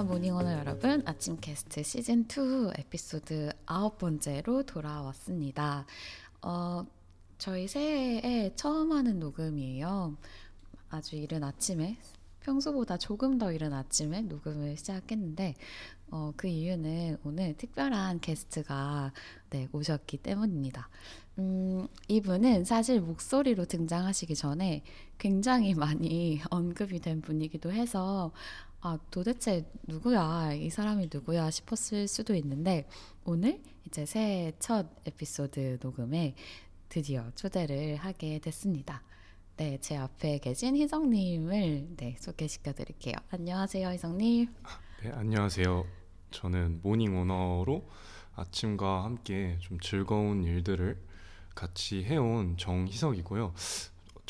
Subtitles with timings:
[0.00, 5.84] 안녕하세요 모닝오너 여러분 아침 캐스트 시즌 2 에피소드 아홉 번째로 돌아왔습니다.
[6.40, 6.86] 어,
[7.36, 10.16] 저희 새해에 처음 하는 녹음이에요.
[10.88, 11.98] 아주 이른 아침에
[12.40, 15.54] 평소보다 조금 더 이른 아침에 녹음을 시작했는데
[16.10, 19.12] 어, 그 이유는 오늘 특별한 게스트가
[19.50, 20.88] 네, 오셨기 때문입니다.
[21.38, 24.82] 음, 이분은 사실 목소리로 등장하시기 전에
[25.18, 28.32] 굉장히 많이 언급이 된 분이기도 해서
[28.82, 30.54] 아, 도대체 누구야?
[30.54, 31.50] 이 사람이 누구야?
[31.50, 32.88] 싶었을 수도 있는데
[33.24, 36.34] 오늘 이제 새해 첫 에피소드 녹음에
[36.88, 39.02] 드디어 초대를 하게 됐습니다.
[39.56, 43.14] 네, 제 앞에 계신 희성님을 네, 소개시켜 드릴게요.
[43.30, 44.46] 안녕하세요, 희성님.
[45.02, 45.84] 네, 안녕하세요.
[46.30, 47.86] 저는 morning owner로
[48.34, 50.98] 아침과 함께 좀 즐거운 일들을
[51.54, 53.52] 같이 해온 정희석이고요.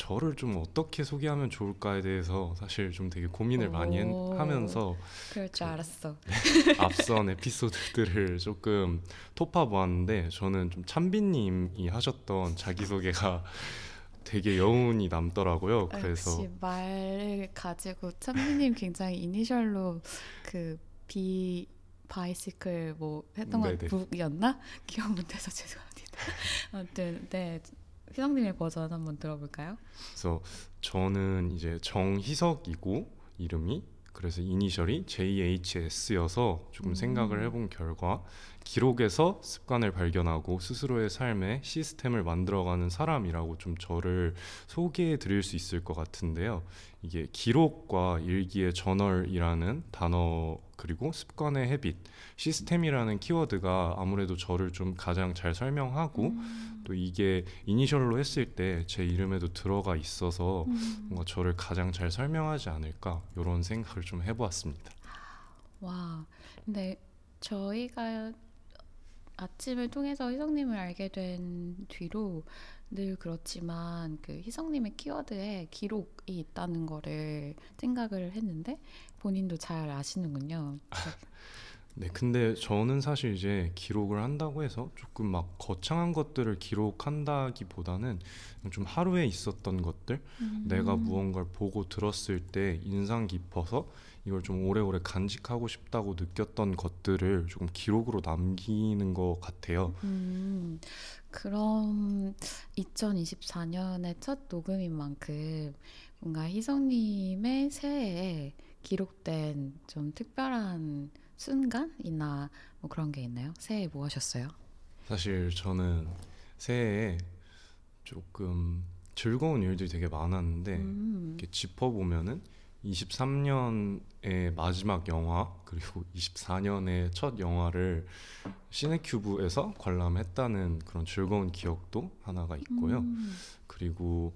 [0.01, 3.99] 저를 좀 어떻게 소개하면 좋을까에 대해서 사실 좀 되게 고민을 많이.
[3.99, 4.95] 하면서
[5.31, 6.15] 그럴 줄 알았어.
[6.79, 9.03] 앞선 에피소드들을 조금
[9.35, 13.43] 토파 보았는데 저는 좀 찬비님이 하셨던 자기소개가
[14.23, 15.89] 되게 여운이 남더라고요.
[15.89, 20.01] 그래서 역시 말을 가지고 찬미님 굉장히 이니셜로
[20.43, 20.79] 그
[21.11, 21.67] 비
[22.07, 23.75] 바이시클 뭐 했던 거.
[23.75, 26.17] 북이었나 기억 못해서 죄송합니다.
[26.71, 27.59] 아무튼 네
[28.11, 29.77] 희성님의 버전 한번 들어볼까요?
[30.09, 30.41] 그래서
[30.81, 36.95] 저는 이제 정희석이고 이름이 그래서 이니셜이 JHS여서 조금 음.
[36.95, 38.23] 생각을 해본 결과
[38.63, 44.35] 기록에서 습관을 발견하고 스스로의 삶에 시스템을 만들어가는 사람이라고 좀 저를
[44.67, 46.63] 소개해 드릴 수 있을 것 같은데요.
[47.01, 51.95] 이게 기록과 일기의 저널이라는 단어 그리고 습관의 헤빗,
[52.37, 59.05] 시스템이라는 키워드가 아무래도 저를 좀 가장 잘 설명하고 음, 또 이게 이니셜로 했을 때 제
[59.05, 61.05] 이름에도 들어가 있어서 음.
[61.09, 64.91] 뭔가 저를 가장 잘 설명하지 않을까 이런 생각을 좀 해보았습니다.
[65.81, 66.25] 와
[66.65, 66.99] 근데
[67.41, 68.31] 저희가
[69.37, 72.43] 아침을 통해서 희성님을 알게 된 뒤로
[72.91, 78.79] 늘 그렇지만 그 희성님의 키워드에 기록이 있다는 거를 생각을 했는데
[79.19, 80.77] 본인도 잘 아시는군요.
[81.95, 88.19] 네, 근데 저는 사실 이제 기록을 한다고 해서 조금 막 거창한 것들을 기록한다기보다는
[88.71, 90.21] 좀 하루에 있었던 것들,
[90.63, 91.03] 내가 음.
[91.03, 93.89] 무언가를 보고 들었을 때 인상 깊어서
[94.25, 99.95] 이걸 좀 오래오래 간직하고 싶다고 느꼈던 것들을 조금 기록으로 남기는 것 같아요.
[100.03, 100.79] 음,
[101.31, 102.35] 그럼
[102.77, 105.73] 2024년의 첫 녹음인 만큼
[106.19, 108.53] 뭔가 희성님의 새해에
[108.83, 112.49] 기록된 좀 특별한 순간이나
[112.79, 113.53] 뭐 그런 게 있나요?
[113.57, 114.49] 새해에 뭐 하셨어요?
[115.07, 116.07] 사실 저는
[116.57, 117.17] 새해에
[118.03, 118.83] 조금
[119.15, 122.41] 즐거운 일들이 되게 많았는데 음, 이렇게 짚어보면은
[122.83, 128.05] 23년의 마지막 영화 그리고 24년의 첫 영화를
[128.69, 132.99] 시네큐브에서 관람했다는 그런 즐거운 기억도 하나가 있고요.
[132.99, 133.37] 음,
[133.67, 134.33] 그리고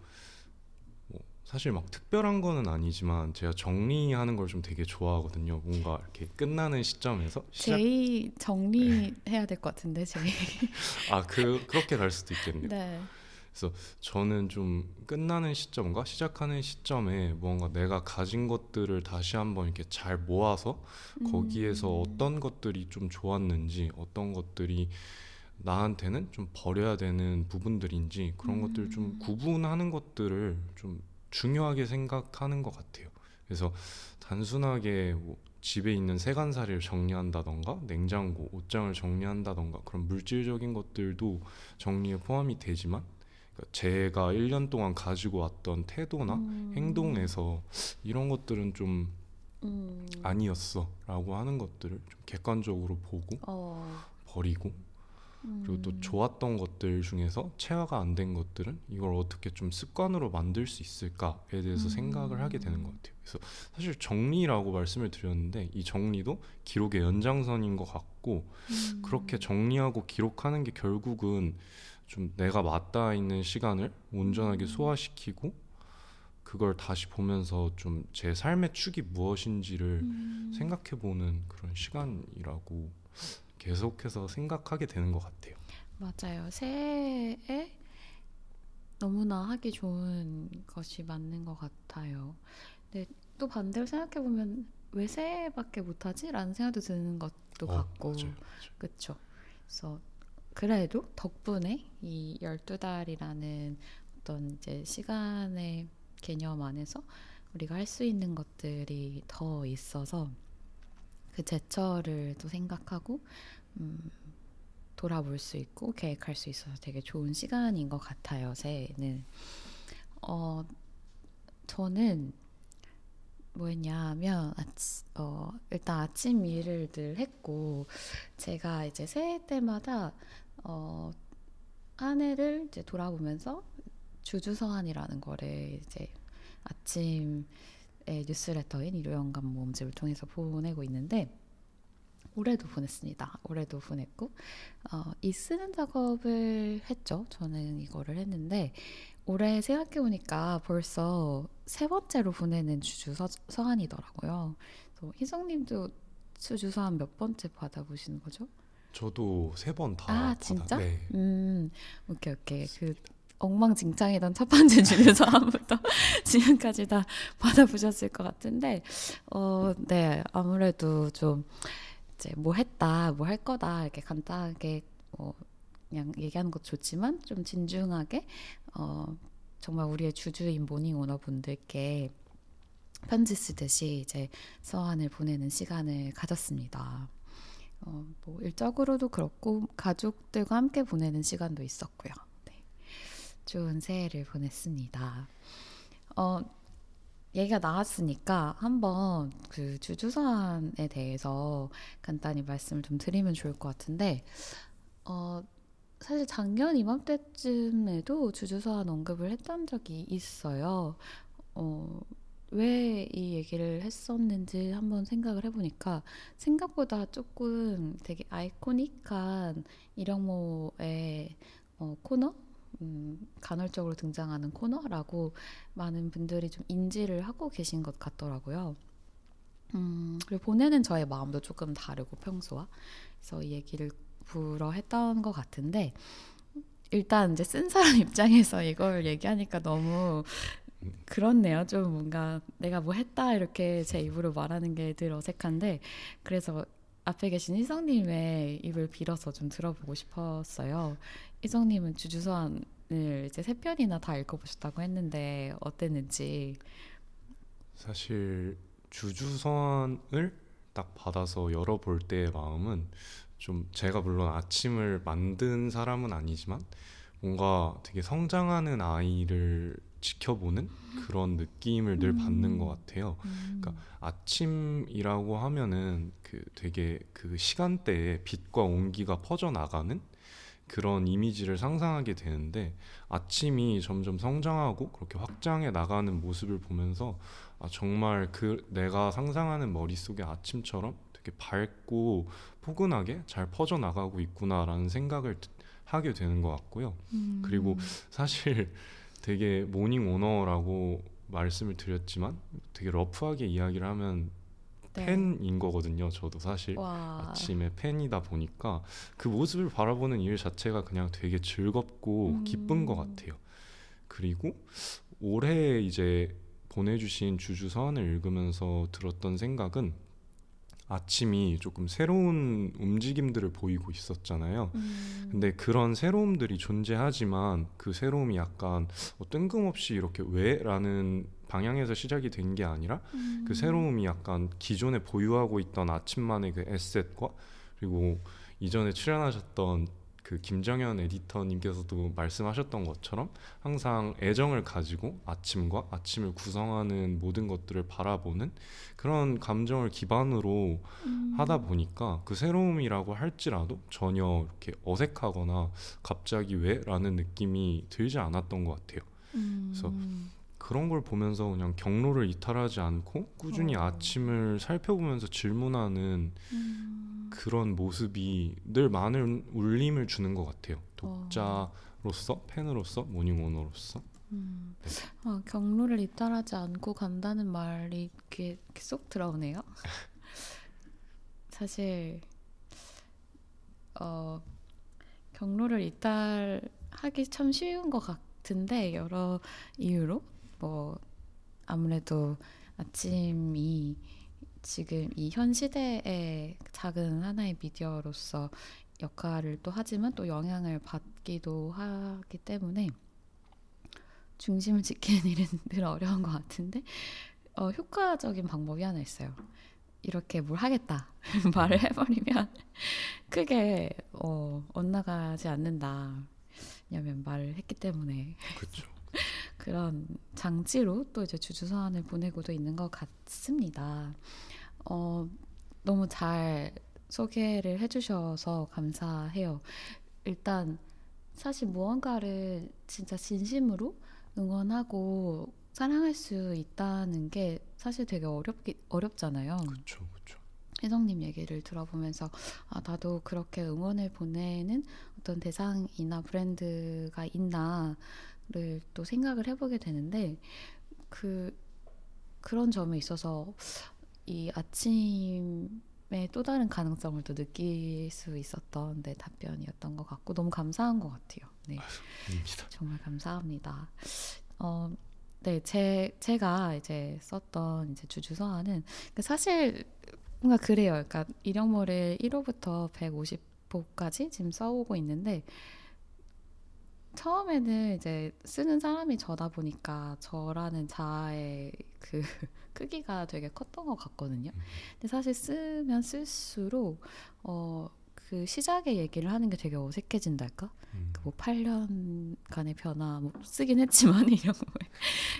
[1.07, 5.61] 뭐 사실 막 특별한 거는 아니지만 제가 정리하는 걸 좀 되게 좋아하거든요.
[5.63, 10.25] 뭔가 이렇게 끝나는 시점에서 시작 제이 정리해야 될 것 같은데 제이.
[11.09, 12.67] 아그 그렇게 갈 수도 있겠네요.
[12.69, 13.01] 네.
[14.01, 20.83] 저는 좀 끝나는 시점과 시작하는 시점에 뭔가 내가 가진 것들을 다시 한번 이렇게 잘 모아서
[21.31, 22.03] 거기에서 음.
[22.05, 24.89] 어떤 것들이 좀 좋았는지 어떤 것들이
[25.57, 29.19] 나한테는 좀 버려야 되는 부분들인지 그런 것들을 좀 음.
[29.19, 31.01] 구분하는 것들을 좀
[31.31, 33.09] 중요하게 생각하는 것 같아요.
[33.47, 33.73] 그래서
[34.19, 41.41] 단순하게 뭐 집에 있는 세간살이를 정리한다던가 냉장고, 옷장을 정리한다던가 그런 물질적인 것들도
[41.77, 43.03] 정리에 포함이 되지만
[43.55, 46.73] 그러니까 제가 1년 동안 가지고 왔던 태도나 음.
[46.75, 47.61] 행동에서
[48.03, 49.11] 이런 것들은 좀
[49.63, 50.05] 음.
[50.23, 54.03] 아니었어라고 하는 것들을 좀 객관적으로 보고 어.
[54.28, 54.72] 버리고
[55.63, 56.02] 그리고 또 음.
[56.02, 61.85] 좋았던 것들 중에서 체화가 안 된 것들은 이걸 어떻게 좀 습관으로 만들 수 있을까에 대해서
[61.85, 61.90] 음.
[61.90, 63.16] 생각을 하게 되는 것 같아요.
[63.22, 63.40] 그래서
[63.73, 69.01] 사실 정리라고 말씀을 드렸는데 이 정리도 기록의 연장선인 것 같고 음.
[69.03, 71.55] 그렇게 정리하고 기록하는 게 결국은
[72.07, 74.67] 좀 내가 맞닿아 있는 시간을 온전하게 음.
[74.67, 75.53] 소화시키고
[76.43, 80.52] 그걸 다시 보면서 좀 제 삶의 축이 무엇인지를 음.
[80.57, 82.91] 생각해 보는 그런 시간이라고
[83.59, 85.55] 계속해서 생각하게 되는 것 같아요.
[85.97, 86.49] 맞아요.
[86.52, 87.72] 새해에
[88.99, 92.35] 너무나 하기 좋은 것이 맞는 것 같아요.
[92.91, 96.31] 근데 또 반대로 생각해 보면 왜 새해밖에 못하지?
[96.31, 98.13] 라는 생각도 드는 것도 어, 같고.
[98.78, 99.16] 그렇죠.
[99.66, 99.99] 그래서
[100.55, 103.78] 그래도 덕분에 이 12달이라는
[104.19, 105.90] 어떤 이제 시간의
[106.22, 107.03] 개념 안에서
[107.53, 110.31] 우리가 할 수 있는 것들이 더 있어서
[111.34, 113.19] 그 제철을 또 생각하고
[113.79, 114.11] 음,
[114.96, 118.53] 돌아볼 수 있고 계획할 수 있어서 되게 좋은 시간인 것 같아요.
[118.55, 119.25] 새해는
[120.23, 120.66] 어
[121.67, 122.34] 저는
[123.53, 127.87] 뭐였냐면 아치, 어, 일단 아침 일을 늘 했고
[128.37, 130.13] 제가 이제 새해 때마다
[130.67, 131.12] 어,
[131.97, 133.64] 한 해를 이제 돌아보면서
[134.23, 136.12] 주주서한이라는 거를 이제
[136.64, 137.46] 아침에
[138.08, 141.32] 뉴스레터인 일요연감 모음집을 통해서 보내고 있는데
[142.35, 143.40] 올해도 보냈습니다.
[143.44, 144.32] 올해도 보냈고
[144.91, 147.28] 어, 이 쓰는 작업을 했죠.
[147.29, 148.73] 저는 이거를 했는데
[149.28, 154.56] 올해 생각해 보니까 벌써 세 번째로 보내는 주주 서, 서한이더라고요.
[155.16, 155.90] 희성님도
[156.40, 158.47] 주주 서한 몇 번째 받아보시는 거죠?
[158.96, 160.06] 저도 세 번 다.
[160.32, 160.78] 아 진짜?
[160.78, 161.06] 네.
[161.16, 161.70] 음
[162.08, 162.94] 오케이 오케이 그
[163.40, 165.78] 엉망진창이던 첫 번째 주주 서한부터
[166.24, 167.03] 지금까지 다
[167.40, 168.82] 받아보셨을 것 같은데
[169.32, 171.44] 어 네 아무래도 좀
[172.16, 174.82] 이제 뭐 했다, 뭐 할 거다 이렇게 간단하게
[175.18, 175.34] 뭐
[175.90, 178.26] 그냥 얘기하는 것도 좋지만 좀 진중하게
[178.76, 179.06] 어
[179.59, 182.12] 정말 우리의 주주인 모닝 오너 분들께
[183.09, 184.30] 편지 쓰듯이 이제
[184.62, 187.09] 서한을 보내는 시간을 가졌습니다.
[187.81, 192.13] 어, 뭐 일적으로도 그렇고 가족들과 함께 보내는 시간도 있었고요.
[192.45, 192.63] 네.
[193.45, 195.27] 좋은 새해를 보냈습니다.
[196.17, 196.41] 어,
[197.35, 201.69] 얘기가 나왔으니까 한번 그 주주서한에 대해서
[202.01, 204.23] 간단히 말씀을 좀 드리면 좋을 것 같은데
[205.03, 205.43] 어,
[205.99, 210.95] 사실 작년 이맘때쯤에도 주주서한 언급을 했던 적이 있어요.
[211.55, 211.99] 어,
[212.52, 216.03] 왜 이 얘기를 했었는지 한번 생각을 해보니까
[216.38, 219.64] 생각보다 조금 되게 아이코닉한
[219.96, 221.36] 이령모의
[221.80, 222.34] 어, 코너
[222.82, 225.34] 음, 간헐적으로 등장하는 코너라고
[225.74, 228.76] 많은 분들이 좀 인지를 하고 계신 것 같더라고요.
[229.76, 232.68] 음, 그리고 보내는 저의 마음도 조금 다르고 평소와
[233.20, 233.92] 그래서 이 얘기를
[234.26, 235.94] 불어 했던 것 같은데
[236.92, 240.24] 일단 이제 쓴 사람 입장에서 이걸 얘기하니까 너무
[241.05, 241.66] 그렇네요.
[241.67, 245.79] 좀 뭔가 내가 뭐 했다 이렇게 제 입으로 말하는 게 늘 어색한데
[246.23, 246.66] 그래서
[247.05, 250.97] 앞에 계신 희성님의 입을 빌어서 좀 들어보고 싶었어요.
[251.43, 252.64] 희성님은 주주서한을
[253.28, 256.55] 이제 세 편이나 다 읽어보셨다고 했는데 어땠는지.
[257.75, 258.58] 사실
[258.89, 260.34] 주주서한을
[260.74, 262.88] 딱 받아서 열어볼 때의 마음은
[263.38, 266.63] 좀 제가 물론 아침을 만든 사람은 아니지만
[267.22, 270.69] 뭔가 되게 성장하는 아이를 지켜보는
[271.07, 273.17] 그런 느낌을 늘 받는 것 같아요.
[273.25, 273.60] 음.
[273.62, 280.00] 그러니까 아침이라고 하면은 그 되게 그 시간대에 빛과 온기가 퍼져 나가는
[280.67, 282.75] 그런 이미지를 상상하게 되는데
[283.07, 287.17] 아침이 점점 성장하고 그렇게 확장해 나가는 모습을 보면서
[287.60, 292.29] 아 정말 그 내가 상상하는 머릿속의 아침처럼 되게 밝고
[292.62, 295.38] 포근하게 잘 퍼져 나가고 있구나라는 생각을
[295.84, 296.96] 하게 되는 것 같고요.
[297.13, 297.41] 음.
[297.46, 297.77] 그리고
[298.10, 298.72] 사실
[299.25, 302.38] 되게 morning owner라고 말씀을 드렸지만
[302.74, 304.29] 되게 rough하게 이야기를 하면
[304.93, 305.07] 네.
[305.07, 306.12] 팬인 거거든요.
[306.12, 307.29] 저도 사실 와.
[307.31, 308.84] 아침에 팬이다 보니까
[309.17, 312.44] 그 모습을 바라보는 일 자체가 그냥 되게 즐겁고 음.
[312.44, 313.34] 기쁜 것 같아요.
[314.08, 314.55] 그리고
[315.20, 316.38] 올해 이제
[316.70, 319.96] 보내주신 주주 서한을 읽으면서 들었던 생각은
[320.88, 324.72] 아침이 조금 새로운 움직임들을 보이고 있었잖아요.
[324.75, 325.27] 음.
[325.32, 328.88] 근데 그런 새로움들이 존재하지만 그 새로움이 약간
[329.18, 333.46] 어, 뜬금없이 이렇게 왜라는 방향에서 시작이 된 게 아니라 그 음.
[333.48, 337.30] 그 새로움이 약간 기존에 보유하고 있던 아침만의 그 에셋과
[337.80, 338.22] 그리고
[338.60, 339.88] 이전에 출연하셨던
[340.25, 343.29] 그 김정현 에디터님께서도 말씀하셨던 것처럼
[343.60, 348.51] 항상 애정을 가지고 아침과 아침을 구성하는 모든 것들을 바라보는
[348.96, 351.36] 그런 감정을 기반으로 음.
[351.38, 355.70] 하다 보니까 그 새로움이라고 할지라도 전혀 이렇게 어색하거나
[356.01, 359.01] 갑자기 왜 라는 느낌이 들지 않았던 것 같아요.
[359.36, 359.70] 음.
[359.72, 359.94] 그래서
[360.58, 363.82] 그런 걸 보면서 그냥 경로를 이탈하지 않고 꾸준히 어.
[363.84, 367.05] 아침을 살펴보면서 질문하는 음.
[367.29, 370.82] 그런 모습이 늘 많은 울림을 주는 것 같아요.
[370.96, 374.01] 독자로서 팬으로서 morning owner로서.
[374.32, 374.75] 음.
[374.82, 374.89] 네.
[375.24, 379.62] 아, 경로를 이탈하지 않고 간다는 말이 이렇게 쏙 들어오네요.
[381.50, 382.22] 사실
[384.00, 384.41] 어,
[385.34, 389.39] 경로를 이탈하기 참 쉬운 것 같은데 여러
[389.77, 390.22] 이유로
[390.60, 391.00] 뭐
[391.65, 392.38] 아무래도
[392.77, 393.96] 아침이
[394.65, 398.50] 지금 이 현 시대의 작은 하나의 미디어로서
[399.01, 402.89] 역할을 또 하지만 또 영향을 받기도 하기 때문에
[404.39, 406.81] 중심을 지키는 일은 늘 어려운 것 같은데
[407.55, 409.36] 어, 효과적인 방법이 하나 있어요.
[410.01, 411.07] 이렇게 뭘 하겠다
[411.53, 412.50] 말을 해버리면
[413.29, 416.24] 크게 어, 엇나가지 않는다.
[416.89, 418.95] 왜냐면 말을 했기 때문에 그렇죠.
[419.65, 424.13] 그런 장치로 또 이제 주주서한을 보내고도 있는 것 같습니다.
[424.88, 425.27] 어,
[425.81, 426.72] 너무 잘
[427.10, 429.62] 소개를 해주셔서 감사해요.
[430.25, 430.77] 일단
[431.34, 433.95] 사실 무언가를 진짜 진심으로
[434.38, 439.57] 응원하고 사랑할 수 있다는 게 사실 되게 어렵기 어렵잖아요.
[439.57, 440.39] 그렇죠, 그렇죠.
[440.84, 442.29] 혜성님 얘기를 들어보면서
[442.69, 444.84] 아 나도 그렇게 응원을 보내는
[445.19, 447.95] 어떤 대상이나 브랜드가 있나를
[448.94, 450.38] 또 생각을 해보게 되는데
[451.10, 451.56] 그
[452.42, 453.54] 그런 점에 있어서
[454.25, 461.00] 이 아침의 또 다른 가능성을 또 느낄 수 있었던 내 답변이었던 것 같고 너무 감사한
[461.00, 461.50] 것 같아요.
[461.68, 461.78] 네,
[462.28, 462.66] 아닙니다.
[462.70, 463.90] 정말 감사합니다.
[464.60, 464.92] 어,
[465.42, 468.84] 네, 제 제가 이제 썼던 이제 주주서한은
[469.14, 469.86] 그 사실
[470.40, 470.92] 뭔가 그래요.
[470.94, 475.44] 그러니까 이력모를 1호부터 150호까지 지금 써오고 있는데
[477.15, 482.22] 처음에는 이제 쓰는 사람이 저다 보니까 저라는 자아의 그
[482.74, 484.51] 크기가 되게 컸던 것 같거든요.
[484.93, 487.01] 근데 사실 쓰면 쓸수록
[487.43, 490.69] 어, 그 시작의 얘기를 하는 게 되게 어색해진달까?
[490.95, 491.10] 음.
[491.13, 494.65] 그뭐 8년간의 변화 뭐 쓰긴 했지만 이런 거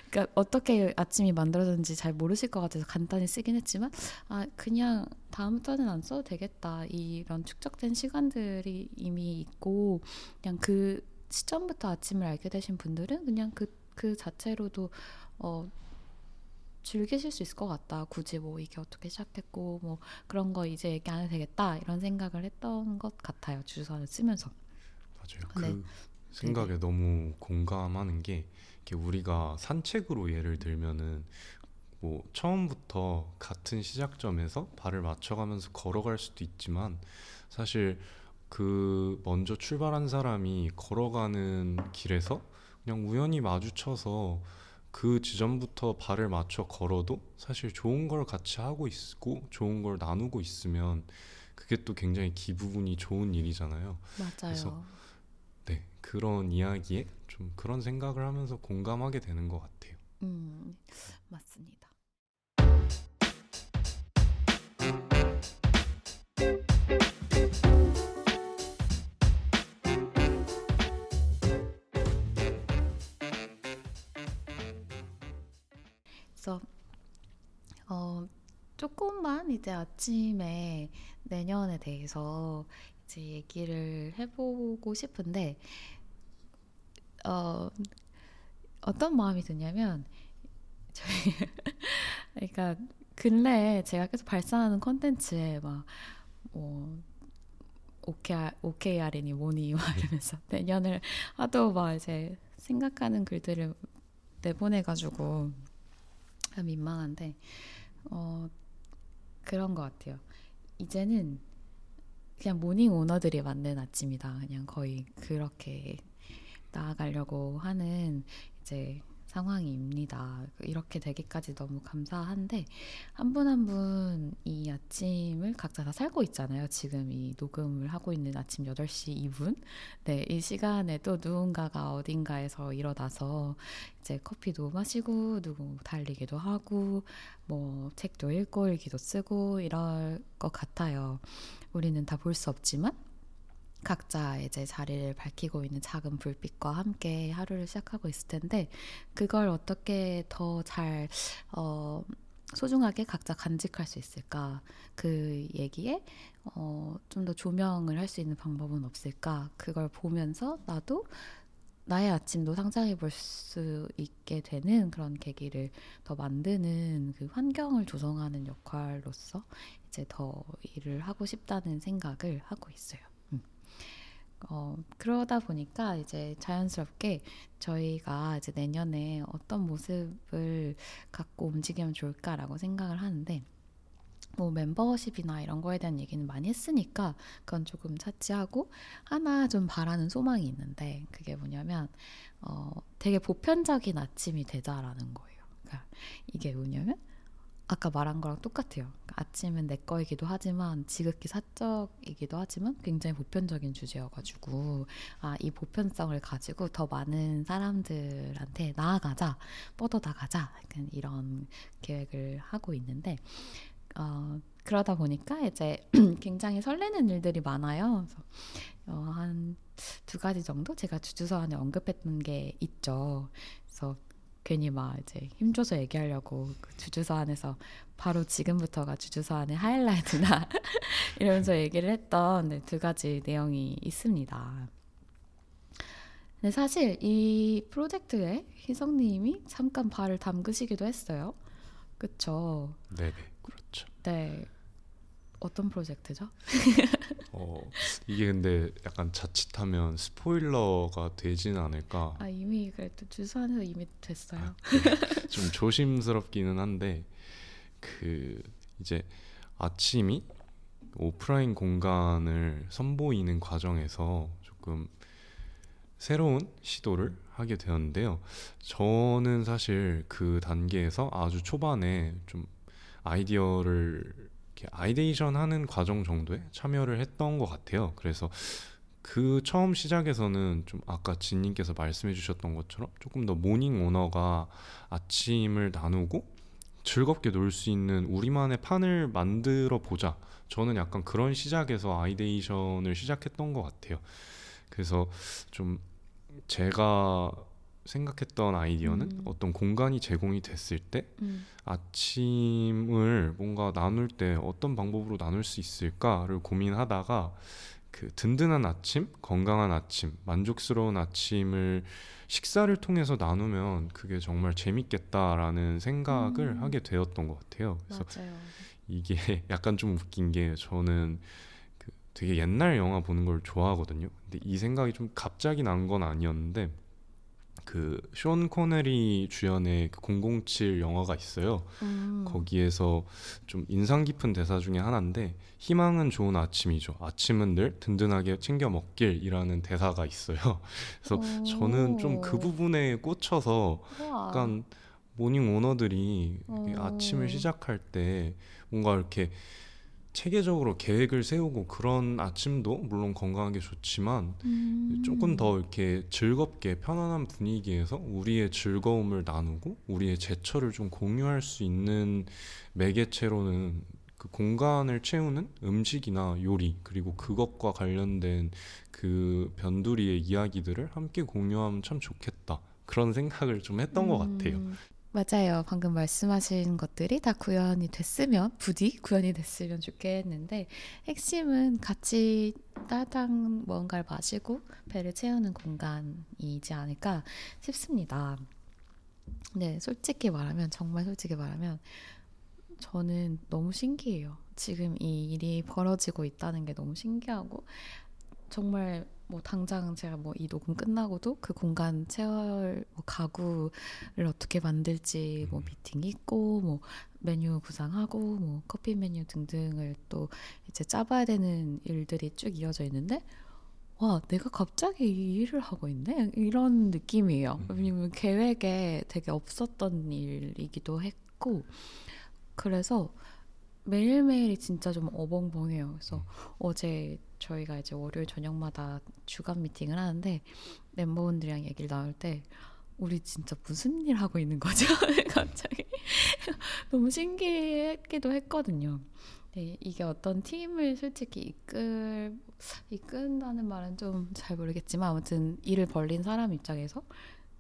[0.10, 3.92] 그러니까 어떻게 아침이 만들어졌는지 잘 모르실 것 같아서 간단히 쓰긴 했지만
[4.28, 10.02] 아 그냥 다음부터는 안 써도 되겠다 이런 축적된 시간들이 이미 있고
[10.42, 11.02] 그냥 그
[11.36, 14.90] 시점부터 아침을 알게 되신 분들은 그냥 그, 그 자체로도
[15.40, 15.70] 어,
[16.84, 18.06] 즐기실 수 있을 것 같다.
[18.06, 22.46] 굳이 뭐 이게 어떻게 시작했고 뭐 그런 거 이제 얘기 안 해도 되겠다 이런 생각을
[22.46, 23.62] 했던 것 같아요.
[23.66, 24.50] 주소를 쓰면서.
[25.18, 25.74] 맞아요.
[25.76, 25.82] 네.
[25.82, 25.86] 그
[26.32, 28.48] 생각에 너무 공감하는 게
[28.94, 31.26] 우리가 산책으로 예를 들면은
[32.00, 37.00] 뭐 처음부터 같은 시작점에서 발을 맞춰가면서 걸어갈 수도 있지만
[37.50, 38.00] 사실
[38.50, 42.42] 그 먼저 출발한 사람이 걸어가는 길에서
[42.84, 44.42] 그냥 우연히 마주쳐서
[44.92, 51.04] 그 지점부터 발을 맞춰 걸어도 사실 좋은 걸 같이 하고 있고 좋은 걸 나누고 있으면
[51.54, 53.98] 그게 또 굉장히 기분이 좋은 일이잖아요.
[54.18, 54.32] 맞아요.
[54.40, 54.86] 그래서
[55.66, 59.96] 네, 그런 이야기에 좀 그런 생각을 하면서 공감하게 되는 것 같아요.
[60.24, 60.78] 음,
[61.28, 61.85] 맞습니다.
[76.46, 76.62] 그래서
[77.88, 78.28] 어,
[78.78, 80.90] 조금만 이제 아침에
[81.24, 82.66] 내년에 대해서
[83.06, 85.58] 이제 얘기를 해보고 싶은데
[87.26, 87.70] 어,
[88.82, 90.06] 어떤 마음이 드냐면
[90.94, 91.14] 저희
[92.36, 92.76] 그러니까
[93.16, 95.86] 근래 제가 계속 발산하는 콘텐츠에 막
[96.56, 97.04] 뭐
[98.04, 101.02] OKR, OKR이니 뭐니 막 이러면서 내년을
[101.34, 103.74] 하도 막 이제 생각하는 글들을
[104.42, 105.52] 내보내가지고
[106.56, 107.36] 참 민망한데
[108.12, 108.50] 어
[109.44, 110.18] 그런 것 같아요.
[110.78, 111.40] 이제는
[112.40, 114.40] 그냥 모닝 오너들이 만든 아침이다.
[114.40, 115.98] 그냥 거의 그렇게
[116.72, 118.24] 나아가려고 하는
[118.62, 119.02] 이제
[119.36, 120.46] 상황입니다.
[120.64, 122.66] 이렇게 되기까지 너무 감사한데
[123.14, 126.68] 한 분 한 분 이 아침을 각자 다 살고 있잖아요.
[126.68, 129.58] 지금 이 녹음을 하고 있는 아침 8시 2분.
[130.06, 133.56] 네, 이 시간에도 누군가가 어딘가에서 일어나서
[134.02, 137.04] 이제 커피도 마시고 누구 달리기도 하고
[137.46, 141.20] 뭐 책도 읽고 일기도 쓰고 이럴 것 같아요.
[141.74, 142.94] 우리는 다 볼 수 없지만
[143.86, 148.70] 각자 이제 자리를 밝히고 있는 작은 불빛과 함께 하루를 시작하고 있을 텐데
[149.14, 151.08] 그걸 어떻게 더잘
[151.54, 152.04] 어,
[152.56, 154.62] 소중하게 각자 간직할 수 있을까
[154.96, 156.04] 그 얘기에
[156.56, 161.06] 어, 좀 더 조명을 할 수 있는 방법은 없을까 그걸 보면서 나도
[161.86, 165.72] 나의 아침도 상상해 볼 수 있게 되는 그런 계기를
[166.04, 169.44] 더 만드는 그 환경을 조성하는 역할로서
[169.90, 173.02] 이제 더 일을 하고 싶다는 생각을 하고 있어요.
[174.50, 177.22] 어, 그러다 보니까 이제 자연스럽게
[177.60, 180.76] 저희가 이제 내년에 어떤 모습을
[181.12, 183.44] 갖고 움직이면 좋을까라고 생각을 하는데
[184.38, 188.70] 뭐 멤버십이나 이런 거에 대한 얘기는 많이 했으니까 그건 조금 차치하고
[189.06, 191.88] 하나 좀 바라는 소망이 있는데 그게 뭐냐면
[192.42, 195.40] 어, 되게 보편적인 아침이 되자라는 거예요.
[195.64, 195.86] 그러니까
[196.34, 196.96] 이게 뭐냐면
[197.68, 198.88] 아까 말한 거랑 똑같아요.
[199.06, 204.86] 그러니까 아침은 내 거이기도 하지만 지극히 사적이기도 하지만 굉장히 보편적인 주제여가지고
[205.22, 209.38] 아 이 보편성을 가지고 더 많은 사람들한테 나아가자
[209.78, 210.52] 뻗어 나가자
[210.92, 211.48] 이런
[211.82, 213.18] 계획을 하고 있는데
[213.96, 215.78] 어, 그러다 보니까 이제
[216.20, 218.06] 굉장히 설레는 일들이 많아요.
[218.08, 218.24] 그래서
[218.88, 223.30] 어, 한두 가지 정도 제가 주주서 안에 언급했던 게 있죠.
[223.68, 223.96] 그래서
[224.46, 227.58] 괜히 막 이제 힘줘서 얘기하려고 그 주주서 안에서
[227.98, 230.48] 바로 지금부터가 주주서 안의 하이라이트다
[231.20, 234.70] 이러면서 얘기를 했던 네, 두 가지 내용이 있습니다.
[236.40, 241.34] 근데 사실 이 프로젝트에 희성님이 잠깐 발을 담그시기도 했어요.
[241.98, 242.76] 그쵸?
[242.96, 243.88] 네네 그렇죠.
[244.04, 244.46] 네.
[245.46, 246.30] 어떤 프로젝트죠?
[247.32, 247.62] 어,
[248.08, 252.16] 이게 근데 약간 자칫하면 스포일러가 되진 않을까.
[252.20, 254.42] 아 이미 그래도 주소 안에서 이미 됐어요.
[254.42, 255.28] 아, 네.
[255.28, 257.06] 좀 조심스럽기는 한데
[257.80, 258.42] 그
[258.80, 259.04] 이제
[259.58, 260.24] 아침이
[260.98, 264.88] 오프라인 공간을 선보이는 과정에서 조금
[265.98, 268.22] 새로운 시도를 하게 되었는데요.
[268.60, 272.46] 저는 사실 그 단계에서 아주 초반에 좀
[273.04, 274.14] 아이디어를
[274.72, 277.94] ideation 하는 과정 정도에 참여를 했던 것 같아요.
[277.96, 278.30] 그래서
[279.02, 284.48] 그 처음 시작에서는 좀 아까 진님께서 말씀해 주셨던 것처럼 조금 더 morning owner가
[284.90, 286.26] 아침을 나누고
[286.84, 290.18] 즐겁게 놀 수 있는 우리만의 판을 만들어 보자.
[290.50, 294.00] 저는 약간 그런 시작에서 ideation을 시작했던 것 같아요.
[294.70, 295.10] 그래서
[295.52, 295.80] 좀
[296.48, 297.32] 제가
[297.86, 299.22] 생각했던 아이디어는 음.
[299.26, 301.46] 어떤 공간이 제공이 됐을 때 음.
[301.66, 307.34] 아침을 뭔가 나눌 때 어떤 방법으로 나눌 수 있을까를 고민하다가
[307.92, 311.84] 그 든든한 아침, 건강한 아침, 만족스러운 아침을
[312.28, 316.64] 식사를 통해서 나누면 그게 정말 재밌겠다라는 생각을 음.
[316.64, 317.78] 하게 되었던 것 같아요.
[317.88, 318.34] 그래서 맞아요.
[318.88, 319.16] 이게
[319.50, 321.20] 약간 좀 웃긴 게 저는
[321.78, 324.10] 그 되게 옛날 영화 보는 걸 좋아하거든요.
[324.24, 326.70] 근데 이 생각이 좀 갑자기 난 건 아니었는데
[327.66, 330.00] 그 숀 코네리 주연의 그
[330.46, 331.64] 007 영화가 있어요.
[331.82, 332.24] 음.
[332.26, 333.04] 거기에서
[333.48, 336.96] 좀 인상 깊은 대사 중에 하나인데 희망은 좋은 아침이죠.
[337.00, 340.38] 아침은 늘 든든하게 챙겨 먹길이라는 대사가 있어요.
[341.02, 342.40] 그래서 저는 좀그 오.
[342.40, 344.28] 부분에 꽂혀서 우와.
[344.28, 344.64] 약간
[345.18, 346.66] morning owner들이 어.
[346.78, 348.34] 아침을 시작할 때
[348.70, 349.32] 뭔가 이렇게
[350.16, 355.04] 체계적으로 계획을 세우고 그런 아침도 물론 건강하게 좋지만 음.
[355.06, 362.26] 조금 더 이렇게 즐겁게 편안한 분위기에서 우리의 즐거움을 나누고 우리의 제철을 좀 공유할 수 있는
[362.74, 363.84] 매개체로는
[364.18, 368.52] 그 공간을 채우는 음식이나 요리 그리고 그것과 관련된
[368.90, 374.62] 그 변두리의 이야기들을 함께 공유하면 참 좋겠다 그런 생각을 좀 했던 것 같아요.
[375.16, 375.64] 음, 맞아요.
[375.66, 380.68] 방금 말씀하신 것들이 다 구현이 됐으면 부디 구현이 됐으면 좋겠는데
[381.08, 382.54] 핵심은 같이
[382.90, 387.24] 따당 뭔가를 마시고 배를 채우는 공간이지 않을까
[387.62, 388.38] 싶습니다.
[389.54, 391.80] 네, 솔직히 말하면 정말 솔직히 말하면
[392.80, 394.38] 저는 너무 신기해요.
[394.58, 397.64] 지금 이 일이 벌어지고 있다는 게 너무 신기하고
[398.50, 405.48] 정말 뭐 당장 제가 뭐 이 녹음 끝나고도 그 공간 채울 뭐 가구를 어떻게 만들지
[405.50, 406.80] 뭐 미팅 있고 뭐
[407.20, 410.30] 메뉴 구상하고 뭐 커피 메뉴 등등을 또
[410.70, 413.22] 이제 짜봐야 되는 일들이 쭉 이어져 있는데
[413.98, 417.60] 와 내가 갑자기 이 일을 하고 있네 이런 느낌이에요.
[417.70, 417.76] 음.
[417.76, 421.64] 왜냐면 계획에 되게 없었던 일이기도 했고
[422.56, 423.14] 그래서
[423.86, 425.94] 매일매일이 진짜 좀 어벙벙해요.
[425.94, 426.26] 그래서
[426.60, 430.42] 어제 저희가 이제 월요일 저녁마다 주간 미팅을 하는데
[430.92, 432.44] 멤버분들이랑 얘기를 나눌 때
[432.98, 434.86] 우리 진짜 무슨 일 하고 있는 거죠?
[435.30, 435.86] 갑자기
[436.92, 439.00] 너무 신기했기도 했거든요.
[439.56, 442.38] 네, 이게 어떤 팀을 솔직히 이끌
[442.90, 447.02] 이끈다는 말은 좀 잘 모르겠지만 아무튼 일을 벌린 사람 입장에서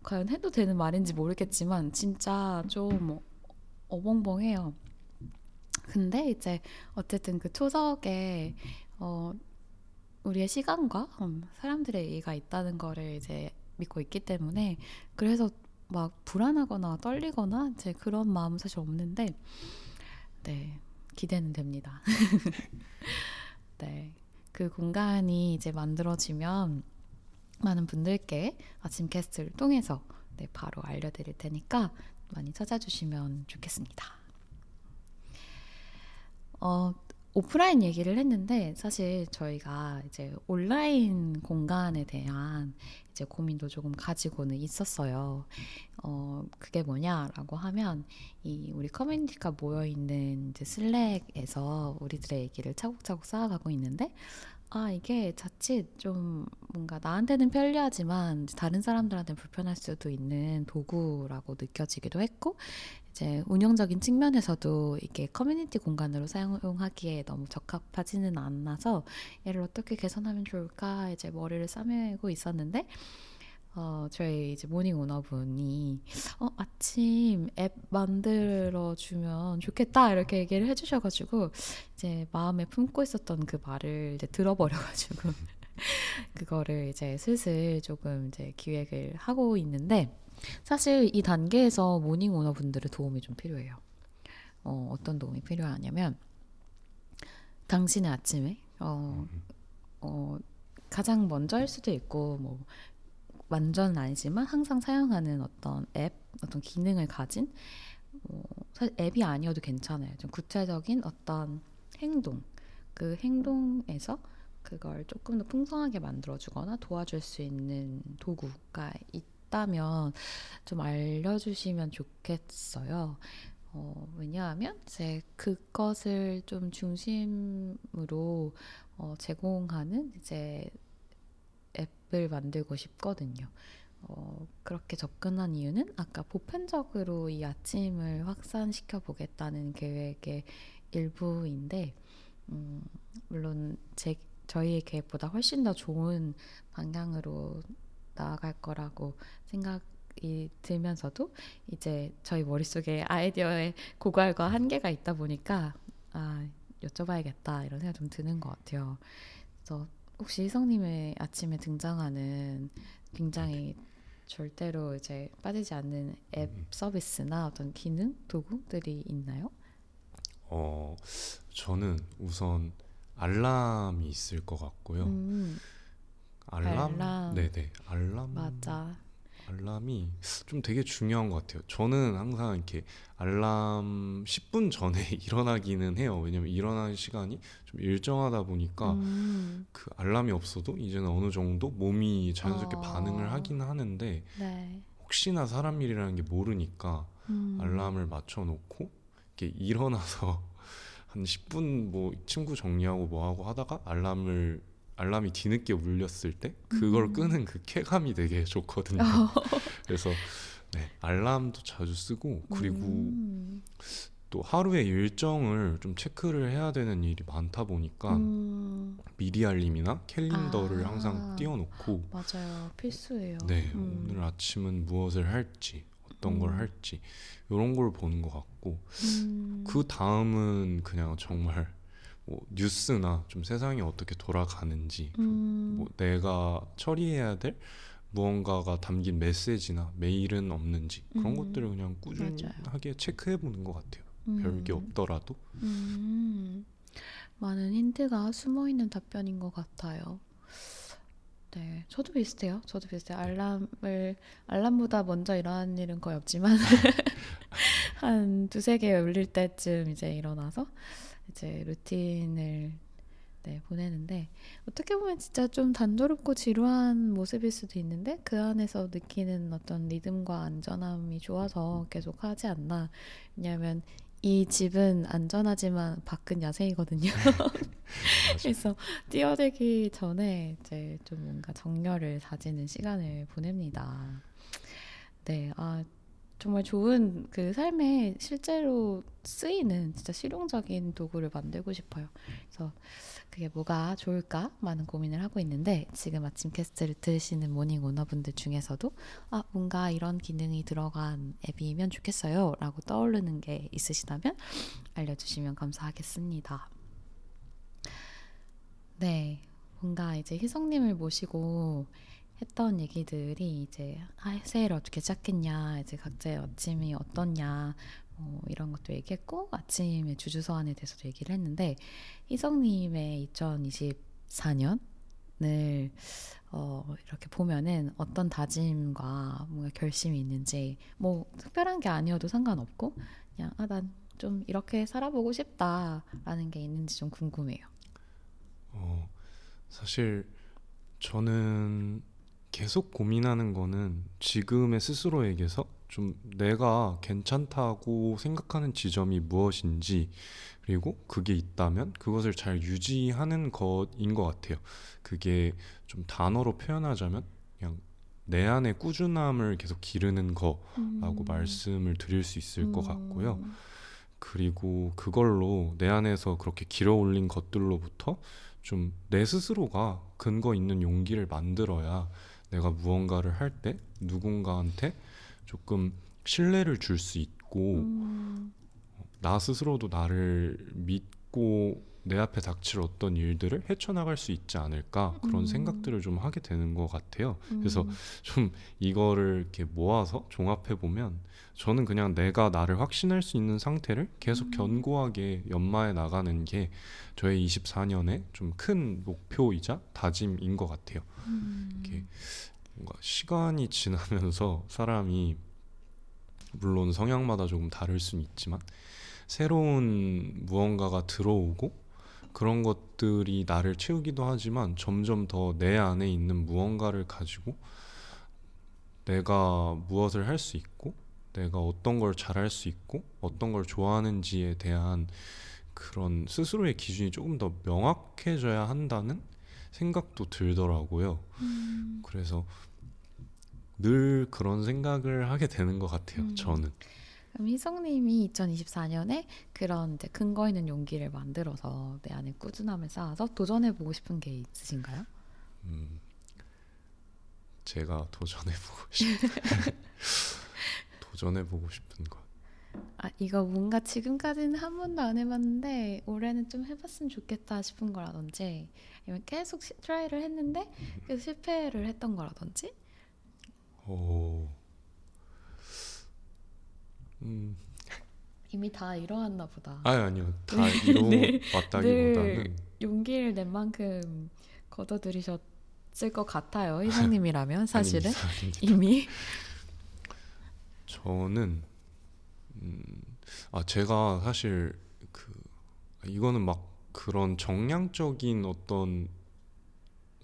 [0.03, 3.19] 과연 해도 되는 말인지 모르겠지만 진짜 좀
[3.87, 4.73] 어벙벙해요.
[5.83, 6.61] 근데 이제
[6.95, 8.55] 어쨌든 그 초석에
[8.99, 9.31] 어
[10.25, 14.77] 우리의 시간과 음, 사람들의 얘기가 있다는 거를 이제 믿고 있기 때문에
[15.15, 15.49] 그래서
[15.87, 19.27] 막 불안하거나 떨리거나 이제 그런 마음 사실 없는데
[20.43, 20.79] 네
[21.15, 22.01] 기대는 됩니다.
[23.77, 24.13] 네.
[24.51, 26.83] 그 공간이 이제 만들어지면
[27.59, 30.03] 많은 분들께 아침 캐스트를 통해서
[30.37, 31.91] 네, 바로 알려드릴 테니까
[32.29, 34.05] 많이 찾아주시면 좋겠습니다.
[36.61, 36.93] 어,
[37.37, 42.73] 오프라인 얘기를 했는데 사실 저희가 이제 온라인 공간에 대한
[43.11, 45.45] 이제 고민도 조금 가지고는 있었어요.
[46.01, 48.05] 어, 그게 뭐냐라고 하면
[48.45, 54.13] 이 우리 커뮤니티가 모여 있는 이제 슬랙에서 우리들의 얘기를 차곡차곡 쌓아가고 있는데
[54.77, 62.57] 아, 이게 자칫 좀 뭔가 나한테는 편리하지만 다른 사람들한테는 불편할 수도 있는 도구라고 느껴지기도 했고,
[63.11, 69.05] 이제 운영적인 측면에서도 이게 커뮤니티 공간으로 사용하기에 너무 적합하지는 않아서
[69.47, 72.85] 얘를 어떻게 개선하면 좋을까 이제 머리를 싸매고 있었는데,
[73.77, 76.01] 어, 저희 이제 morning owner분이
[76.39, 81.49] 어, 아침 앱 만들어 주면 좋겠다 이렇게 얘기를 해주셔가지고
[81.93, 85.29] 이제 마음에 품고 있었던 그 말을 이제 들어버려가지고
[86.35, 90.17] 그거를 이제 슬슬 조금 이제 기획을 하고 있는데
[90.63, 93.75] 사실 이 단계에서 morning owner분들의 도움이 좀 필요해요.
[94.63, 96.17] 어, 어떤 도움이 필요하냐면
[97.67, 99.27] 당신의 아침에 어,
[99.99, 100.37] 어,
[100.89, 102.59] 가장 먼저 할 수도 있고 뭐
[103.49, 107.51] 완전은 아니지만 항상 사용하는 어떤 앱, 어떤 기능을 가진
[108.23, 108.41] 어,
[108.73, 110.15] 사실 앱이 아니어도 괜찮아요.
[110.17, 111.61] 좀 구체적인 어떤
[111.99, 112.43] 행동,
[112.93, 114.19] 그 행동에서
[114.63, 120.13] 그걸 조금 더 풍성하게 만들어주거나 도와줄 수 있는 도구가 있다면
[120.65, 123.17] 좀 알려주시면 좋겠어요.
[123.73, 128.53] 어, 왜냐하면 이제 그것을 좀 중심으로
[128.97, 130.69] 어, 제공하는 이제
[131.77, 133.47] 앱을 만들고 싶거든요.
[134.03, 140.43] 어, 그렇게 접근한 이유는 아까 보편적으로 이 아침을 확산시켜 보겠다는 계획의
[140.91, 141.93] 일부인데,
[142.49, 142.83] 음,
[143.27, 144.15] 물론 제,
[144.47, 146.33] 저희의 계획보다 훨씬 더 좋은
[146.73, 147.61] 방향으로
[148.13, 151.33] 나아갈 거라고 생각이 들면서도
[151.71, 155.73] 이제 저희 머릿속에 아이디어의 고갈과 한계가 있다 보니까
[156.13, 156.47] 아,
[156.81, 158.97] 여쭤봐야겠다 이런 생각 좀 드는 것 같아요.
[159.57, 159.87] 그래서
[160.19, 162.69] 혹시 희성님의 아침에 등장하는
[163.13, 163.75] 굉장히
[164.27, 166.65] 절대로 이제 빠지지 않는 앱 음.
[166.71, 169.51] 서비스나 어떤 기능 도구들이 있나요?
[170.47, 170.95] 어
[171.53, 172.73] 저는 우선
[173.17, 175.05] 알람이 있을 것 같고요.
[175.05, 175.57] 음.
[176.47, 177.01] 알람?
[177.01, 177.35] 알람.
[177.35, 178.33] 네네 알람.
[178.33, 179.04] 맞아.
[179.47, 180.09] 알람이
[180.47, 181.61] 좀 되게 중요한 것 같아요.
[181.67, 182.83] 저는 항상 이렇게
[183.17, 186.19] 알람 10분 전에 일어나기는 해요.
[186.19, 189.67] 왜냐면 일어나는 시간이 좀 일정하다 보니까 음.
[189.71, 192.81] 그 알람이 없어도 이제는 어느 정도 몸이 자연스럽게 어.
[192.81, 194.83] 반응을 하긴 하는데 네.
[195.03, 197.57] 혹시나 사람 일이라는 게 모르니까 음.
[197.61, 198.89] 알람을 맞춰 놓고
[199.37, 200.41] 이렇게 일어나서
[201.07, 204.61] 한 10분 뭐 친구 정리하고 뭐 하고 하다가 알람을
[204.97, 207.13] 알람이 뒤늦게 울렸을 때 그걸 음.
[207.13, 209.03] 끄는 그 쾌감이 되게 좋거든요.
[209.03, 209.33] 어.
[209.85, 210.09] 그래서
[210.73, 213.63] 네, 알람도 자주 쓰고 그리고 음.
[214.29, 218.97] 또 하루의 일정을 좀 체크를 해야 되는 일이 많다 보니까 음.
[219.17, 220.89] 미리 알림이나 캘린더를 아.
[220.89, 223.37] 항상 띄워놓고 맞아요 필수예요.
[223.47, 224.07] 네 음.
[224.09, 226.57] 오늘 아침은 무엇을 할지 어떤 걸 음.
[226.57, 226.99] 할지
[227.49, 229.63] 이런 걸 보는 것 같고 음.
[229.67, 231.73] 그 다음은 그냥 정말
[232.25, 235.75] 뭐 뉴스나 좀 세상이 어떻게 돌아가는지 음.
[235.77, 237.57] 뭐 내가 처리해야 될
[238.11, 241.35] 무언가가 담긴 메시지나 메일은 없는지 그런 음.
[241.35, 242.93] 것들을 그냥 꾸준하게.
[242.97, 244.03] 체크해 보는 것 같아요.
[244.27, 244.41] 음.
[244.41, 245.35] 별게 없더라도.
[245.55, 246.65] 음.
[247.39, 250.19] 많은 힌트가 숨어 있는 답변인 것 같아요.
[251.51, 252.61] 네, 저도 비슷해요.
[252.65, 253.17] 저도 비슷해요.
[253.17, 254.15] 알람을
[254.47, 256.57] 알람보다 먼저 일어나는 일은 거의 없지만
[258.01, 260.67] 한 두세 개 울릴 때쯤 이제 일어나서
[261.29, 262.73] 이제 루틴을
[263.45, 264.27] 네, 보내는데
[264.67, 271.19] 어떻게 보면 진짜 좀 단조롭고 지루한 모습일 수도 있는데 그 안에서 느끼는 어떤 리듬과 안전함이
[271.19, 272.89] 좋아서 계속 하지 않나.
[273.35, 273.83] 왜냐하면
[274.23, 277.11] 이 집은 안전하지만 밖은 야생이거든요.
[278.41, 278.75] 그래서
[279.11, 284.23] 뛰어들기 전에 이제 좀 뭔가 전열을 다지는 시간을 보냅니다.
[285.25, 285.83] 네, 아
[286.37, 292.07] 정말 좋은 그 삶에 실제로 쓰이는 진짜 실용적인 도구를 만들고 싶어요.
[292.49, 292.73] 그래서
[293.29, 298.91] 그게 뭐가 좋을까 많은 고민을 하고 있는데 지금 아침 캐스트를 들으시는 morning owner분들 중에서도
[299.31, 304.35] 아 뭔가 이런 기능이 들어간 앱이면 좋겠어요라고 떠오르는 게 있으시다면
[304.93, 306.69] 알려주시면 감사하겠습니다.
[308.97, 309.41] 네,
[309.81, 311.85] 뭔가 이제 희성님을 모시고
[312.41, 317.75] 했던 얘기들이 이제 아, 새해를 어떻게 시작했냐, 이제 각자의 아침이 어떻냐,
[318.17, 321.75] 뭐 이런 것도 얘기했고 아침의 주주서안에 대해서도 얘기를 했는데
[322.31, 324.79] 희성님의 2024년을
[326.51, 332.95] 어, 이렇게 보면은 어떤 다짐과 뭔가 결심이 있는지 뭐 특별한 게 아니어도 상관없고
[333.35, 337.65] 그냥 아 난 좀 이렇게 살아보고 싶다라는 게 있는지 좀 궁금해요.
[338.71, 339.09] 어
[339.69, 340.27] 사실
[340.99, 342.01] 저는
[342.55, 350.09] 계속 고민하는 거는 지금의 스스로에게서 좀 내가 괜찮다고 생각하는 지점이 무엇인지
[350.61, 354.57] 그리고 그게 있다면 그것을 잘 유지하는 것인 것 같아요.
[355.01, 355.51] 그게
[355.85, 357.25] 좀 단어로 표현하자면
[357.59, 357.77] 그냥
[358.23, 361.25] 내 안에 꾸준함을 계속 기르는 거라고 음.
[361.27, 363.33] 말씀을 드릴 수 있을 것 같고요.
[363.43, 363.53] 음.
[364.17, 368.17] 그리고 그걸로 내 안에서 그렇게 길어 올린 것들로부터
[368.61, 372.09] 좀 내 스스로가 근거 있는 용기를 만들어야
[372.55, 374.93] 내가 무언가를 할 때 누군가한테
[375.45, 375.93] 조금
[376.25, 378.53] 신뢰를 줄 수 있고 음.
[379.21, 385.47] 나 스스로도 나를 믿고 내 앞에 닥칠 어떤 일들을 헤쳐나갈 수 있지 않을까 그런 음.
[385.47, 387.37] 생각들을 좀 하게 되는 것 같아요.
[387.49, 387.89] 그래서 음.
[388.21, 391.19] 좀 이거를 이렇게 모아서 종합해 보면
[391.55, 394.51] 저는 그냥 내가 나를 확신할 수 있는 상태를 계속 음.
[394.51, 396.69] 견고하게 연마해 나가는 게
[397.15, 401.01] 저의 24년의 좀 큰 목표이자 다짐인 것 같아요.
[401.27, 401.69] 음.
[401.73, 402.05] 이렇게
[402.75, 405.37] 뭔가 시간이 지나면서 사람이
[406.53, 408.59] 물론 성향마다 조금 다를 수는 있지만
[409.27, 411.84] 새로운 무언가가 들어오고
[412.35, 417.55] 그런 것들이 나를 채우기도 하지만 점점 더 내 안에 있는 무언가를 가지고
[419.05, 420.93] 내가 무엇을 할 수 있고
[421.31, 425.07] 내가 어떤 걸 잘할 수 있고 어떤 걸 좋아하는지에 대한
[425.73, 429.21] 그런 스스로의 기준이 조금 더 명확해져야 한다는
[429.71, 431.19] 생각도 들더라고요.
[431.39, 432.01] 음.
[432.05, 432.45] 그래서
[433.77, 436.23] 늘 그런 생각을 하게 되는 것 같아요.
[436.25, 436.35] 음.
[436.35, 436.71] 저는.
[437.35, 444.21] 그럼 희성님이 2024년에 그런 이제 근거 있는 용기를 만들어서 내 안에 꾸준함을 쌓아서 도전해보고 싶은
[444.21, 445.05] 게 있으신가요?
[445.65, 445.99] 음,
[447.65, 449.05] 제가 도전해보고 싶
[451.11, 452.23] 도전해보고 싶은 것.
[452.99, 458.69] 아 이거 뭔가 지금까지는 한 번도 안 해봤는데 올해는 좀 해봤으면 좋겠다 싶은 거라든지
[459.03, 460.71] 아니면 계속 시, try를 했는데
[461.05, 462.73] 계속 실패를 했던 거라든지
[463.87, 464.47] 오.
[467.25, 467.57] 음,
[468.51, 469.81] 이미 다 이뤄왔나 보다.
[469.83, 470.33] 아니 아니요.
[470.45, 470.87] 다 늘-
[471.41, 474.29] 이루어왔다기보다는 용기를 낸 만큼
[474.69, 476.81] 걷어들이셨을 것 같아요.
[476.83, 478.59] 희성님이라면 사실은 아닙니다, 아닙니다.
[478.61, 479.07] 이미
[480.85, 481.63] 저는
[482.61, 482.83] 음,
[483.51, 484.73] 아 제가 사실
[485.11, 485.31] 그
[486.07, 489.09] 이거는 막 그런 정량적인 어떤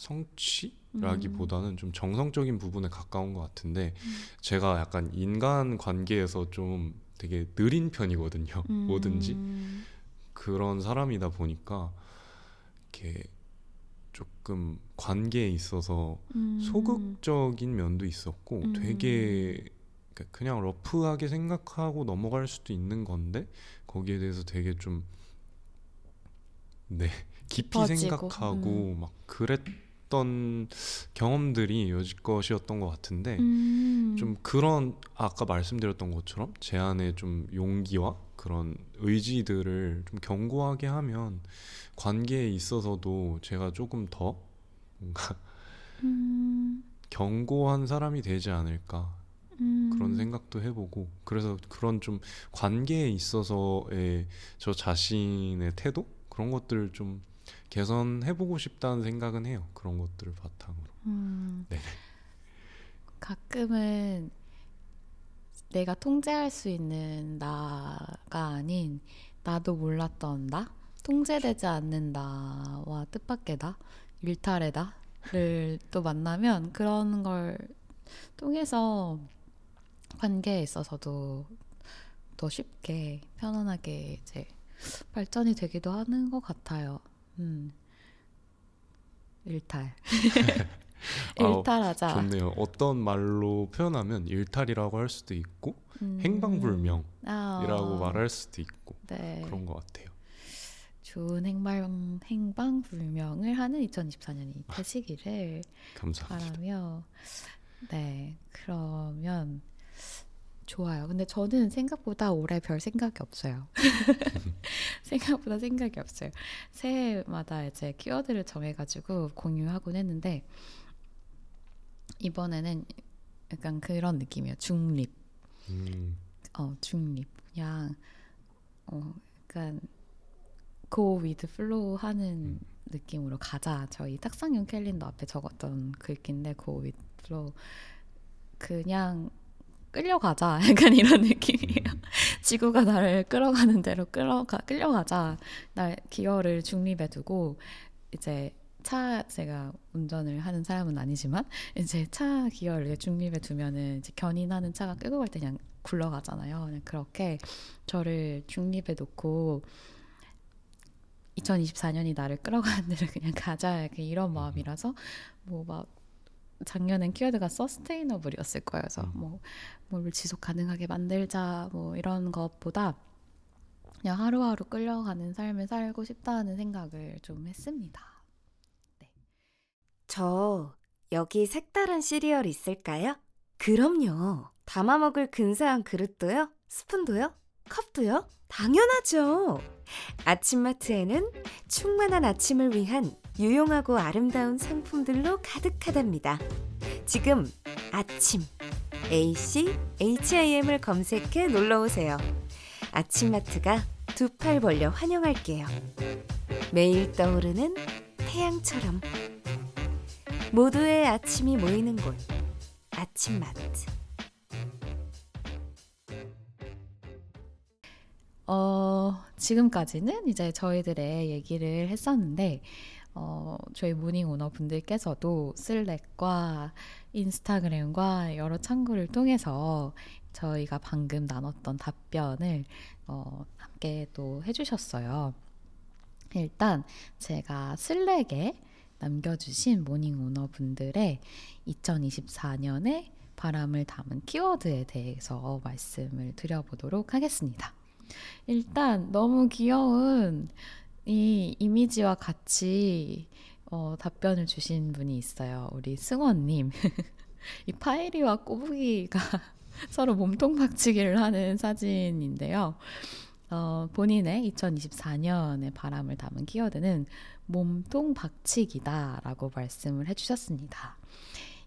[0.02, 3.94] 성취라기보다는 좀 정성적인 부분에 가까운 것 같은데
[4.42, 8.64] 제가 약간 인간 관계에서 좀 되게 느린 편이거든요.
[8.70, 8.88] 음.
[8.88, 9.38] 뭐든지
[10.34, 11.94] 그런 사람이다 보니까
[12.92, 13.24] 이렇게
[14.12, 16.60] 조금 관계에 있어서 음.
[16.62, 18.74] 소극적인 면도 있었고 음.
[18.74, 19.64] 되게
[20.14, 23.48] 그러니까 그냥 러프하게 생각하고 넘어갈 수도 있는 건데
[23.86, 25.06] 거기에 대해서 되게 좀
[26.88, 27.08] 네,
[27.48, 29.62] 깊이 깊어지고, 생각하고 막 그랬
[30.12, 30.68] 던
[31.16, 34.16] 경험들이 여지껏이었던 것 같은데 음.
[34.20, 41.42] 좀 그런 아까 말씀드렸던 것처럼 제 안에 좀 용기와 그런 의지들을 좀 견고하게 하면
[41.96, 44.40] 관계에 있어서도 제가 조금 더
[45.00, 45.36] 뭔가
[46.04, 46.84] 음.
[47.10, 49.16] 견고한 사람이 되지 않을까
[49.60, 49.92] 음.
[49.94, 52.20] 그런 생각도 해보고 그래서 그런 좀
[52.52, 57.22] 관계에 있어서의 저 자신의 태도 그런 것들을 좀
[57.72, 61.66] 개선해보고 싶다는 생각은 해요 그런 것들을 바탕으로 음.
[61.70, 61.82] 네네.
[63.20, 64.30] 가끔은
[65.72, 69.00] 내가 통제할 수 있는 나가 아닌
[69.44, 70.70] 나도 몰랐던 나,
[71.04, 73.78] 통제되지 않는 나와 뜻밖의 나,
[74.22, 77.58] 일탈의 나를 또 만나면 그런 걸
[78.36, 79.18] 통해서
[80.20, 81.46] 관계에 있어서도
[82.36, 84.48] 더 쉽게 편안하게 이제
[85.14, 87.00] 발전이 되기도 하는 것 같아요.
[87.40, 87.74] 음.
[89.46, 89.94] 일탈.
[91.40, 92.14] 일탈하자.
[92.14, 96.20] 좋네요 어떤 말로 표현하면 일탈이라고 할 수도 있고 음.
[96.22, 99.42] 행방불명이라고 아, 말할 수도 있고 네.
[99.46, 100.08] 그런 것 같아요
[101.02, 105.62] 좋은 행방 행방불명을 하는 2024년이 되시기를
[105.96, 107.04] 감사합니다 바라며
[107.90, 109.62] 네 그러면
[110.72, 111.06] 좋아요.
[111.06, 113.68] 근데 저는 생각보다 올해 별 생각이 없어요.
[115.04, 116.32] 생각보다 생각이 없어요.
[116.72, 120.46] 새해마다 이제 키워드를 정해가지고 공유하곤 했는데
[122.20, 122.86] 이번에는
[123.52, 124.56] 약간 그런 느낌이에요.
[124.60, 125.12] 중립.
[125.70, 126.18] 음,
[126.58, 127.94] 어 중립 그냥
[128.86, 129.82] 어 약간
[130.90, 137.54] go with flow 하는 느낌으로 가자 저희 탁상용 캘린더 앞에 적었던 글귀인데 go with flow
[138.58, 139.30] 그냥
[139.92, 140.60] 끌려가자.
[140.70, 141.84] 약간 이런 느낌이에요.
[142.44, 145.38] 지구가 나를 끌어가는 대로 끌어가 끌려가자.
[145.74, 147.60] 날 기어를 중립에 두고
[148.14, 154.96] 이제 차 제가 운전을 하는 사람은 아니지만 이제 차 기어를 중립에 두면은 이제 견인하는 차가
[154.96, 156.66] 끌고 갈 때 그냥 굴러가잖아요.
[156.66, 157.38] 그냥 그렇게
[157.86, 159.64] 저를 중립에 놓고
[161.38, 163.88] 2024년이 나를 끌어가는 대로 그냥 가자.
[163.98, 164.94] 이런 마음이라서
[165.46, 165.88] 뭐 막
[166.66, 168.82] 작년엔 키워드가 서스테이너블이었을 거예요.
[168.82, 169.12] 그래서 음.
[169.16, 169.40] 뭐
[169.92, 172.98] 뭘 지속 가능하게 만들자 뭐 이런 것보다
[174.00, 178.02] 그냥 하루하루 끌려가는 삶을 살고 싶다는 생각을 좀 했습니다.
[179.00, 179.12] 네.
[180.08, 180.74] 저
[181.12, 183.16] 여기 색다른 시리얼 있을까요?
[183.58, 184.48] 그럼요.
[184.66, 186.50] 담아 먹을 근사한 그릇도요?
[186.70, 187.34] 스푼도요?
[187.70, 188.28] 컵도요?
[188.48, 189.60] 당연하죠.
[190.24, 191.32] 아침마트에는
[191.68, 196.38] 충만한 아침을 위한 유용하고 아름다운 상품들로 가득하답니다.
[197.08, 197.52] 지금
[197.92, 198.42] 아침
[199.12, 202.18] ACHIM을 검색해 놀러 오세요.
[202.92, 203.84] 아침마트가
[204.16, 205.66] 두 팔 벌려 환영할게요.
[206.72, 207.76] 매일 떠오르는
[208.18, 209.02] 태양처럼
[210.52, 212.16] 모두의 아침이 모이는 곳
[212.92, 213.62] 아침마트.
[218.48, 222.62] 어, 지금까지는 이제 저희들의 얘기를 했었는데
[223.14, 226.74] 어, 저희 morning owner 분들께서도 슬랙과
[227.14, 229.94] 인스타그램과 여러 창구를 통해서
[230.34, 232.64] 저희가 방금 나눴던 답변을
[233.08, 235.34] 어, 함께 또 해주셨어요.
[236.36, 236.84] 일단
[237.20, 238.56] 제가 슬랙에
[239.00, 241.20] 남겨주신 morning owner 분들의
[241.68, 247.74] 2024년에 바람을 담은 키워드에 대해서 말씀을 드려보도록 하겠습니다.
[248.46, 250.50] 일단 너무 귀여운
[251.12, 253.28] 이 이미지와 같이
[253.66, 255.70] 어, 답변을 주신 분이 있어요.
[255.74, 256.72] 우리 승원님.
[257.68, 259.20] 이 파이리와 꼬부기가
[259.92, 262.76] 서로 몸통 박치기를 하는 사진인데요.
[263.50, 267.08] 어, 본인의 2024년의 바람을 담은 키워드는
[267.48, 270.96] 몸통 박치기다라고 말씀을 해주셨습니다.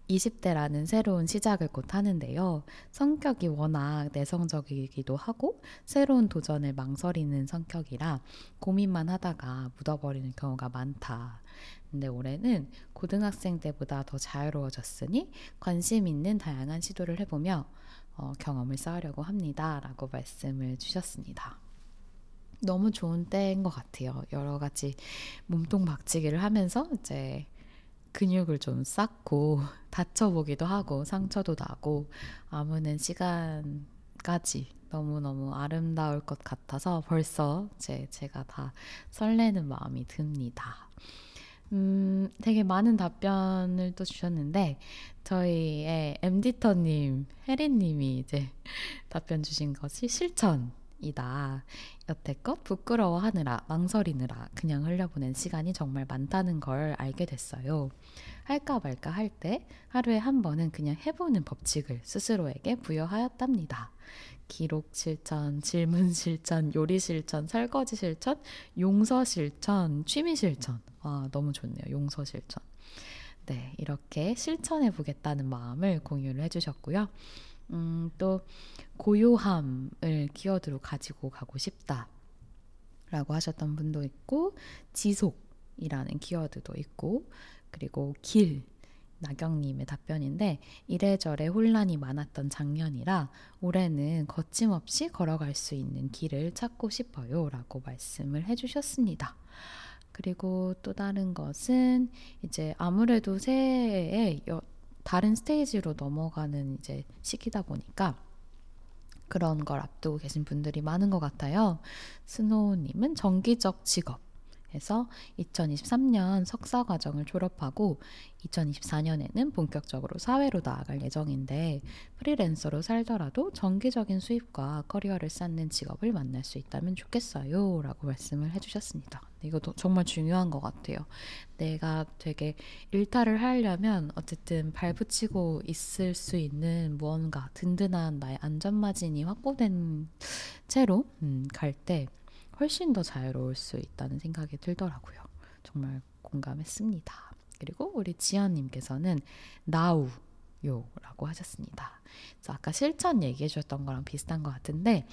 [0.09, 2.63] 20대라는 새로운 시작을 곧 하는데요.
[2.91, 8.21] 성격이 워낙 내성적이기도 하고 새로운 도전을 망설이는 성격이라
[8.59, 11.41] 고민만 하다가 묻어버리는 경우가 많다.
[11.91, 17.65] 근데 올해는 고등학생 때보다 더 자유로워졌으니 관심 있는 다양한 시도를 해보며
[18.17, 19.79] 어, 경험을 쌓으려고 합니다.
[19.83, 21.59] 라고 말씀을 주셨습니다.
[22.61, 24.23] 너무 좋은 때인 것 같아요.
[24.31, 24.95] 여러 가지
[25.47, 27.45] 몸통 박치기를 하면서 이제
[28.15, 29.59] 근육을 좀 쌓고
[29.91, 32.09] 다쳐보기도 하고 상처도 나고
[32.49, 38.73] 아무는 시간까지 너무너무 아름다울 것 같아서 벌써 제, 제가 다
[39.11, 40.89] 설레는 마음이 듭니다.
[41.73, 44.79] 음, 되게 많은 답변을 또 주셨는데,
[45.23, 48.49] 저희의 엠디터님, 혜리님이 이제
[49.09, 50.71] 답변 주신 것이 실천.
[51.01, 51.65] 이다.
[52.07, 57.89] 여태껏 부끄러워하느라 망설이느라 그냥 흘려보낸 시간이 정말 많다는 걸 알게 됐어요.
[58.43, 63.91] 할까 말까 할 때 하루에 한 번은 그냥 해보는 법칙을 스스로에게 부여하였답니다.
[64.47, 68.39] 기록 실천, 질문 실천, 요리 실천, 설거지 실천,
[68.79, 70.79] 용서 실천, 취미 실천.
[71.01, 71.81] 와, 너무 좋네요.
[71.89, 72.63] 용서 실천.
[73.47, 77.09] 네, 이렇게 실천해 보겠다는 마음을 공유를 해주셨고요.
[77.71, 78.41] 음, 또
[78.97, 82.07] 고요함을 키워드로 가지고 가고 싶다.
[83.11, 84.55] 라고 하셨던 분도 있고,
[84.93, 87.29] 지속이라는 키워드도 있고,
[87.71, 88.63] 그리고 길,
[89.19, 93.29] 나경님의 답변인데, 이래저래 혼란이 많았던 작년이라
[93.61, 97.49] 올해는 거침없이 걸어갈 수 있는 길을 찾고 싶어요.
[97.49, 99.35] 라고 말씀을 해주셨습니다.
[100.11, 102.09] 그리고 또 다른 것은
[102.41, 104.39] 이제 아무래도 새해에
[105.05, 108.17] 다른 스테이지로 넘어가는 이제 시기다 보니까
[109.27, 111.77] 그런 걸 앞두고 계신 분들이 많은 것 같아요.
[112.25, 114.19] 스노우님은 정기적 직업,
[114.75, 115.07] 해서
[115.39, 117.99] 2023년 석사 과정을 졸업하고
[118.47, 121.81] 2024년에는 본격적으로 사회로 나아갈 예정인데
[122.17, 127.81] 프리랜서로 살더라도 정기적인 수입과 커리어를 쌓는 직업을 만날 수 있다면 좋겠어요.
[127.81, 129.21] 라고 말씀을 해주셨습니다.
[129.41, 130.97] 이것도 정말 중요한 것 같아요.
[131.57, 132.55] 내가 되게
[132.91, 140.09] 일탈을 하려면 어쨌든 발붙이고 있을 수 있는 무언가 든든한 나의 안전마진이 확보된
[140.67, 142.07] 채로 음, 갈때
[142.59, 145.21] 훨씬 더 자유로울 수 있다는 생각이 들더라고요.
[145.63, 147.13] 정말 공감했습니다.
[147.59, 149.19] 그리고 우리 지연님께서는
[149.63, 150.09] 나우
[150.63, 152.01] 요라고 하셨습니다.
[152.35, 155.05] 그래서 아까 실천 얘기해 주셨던 거랑 비슷한 것 같은데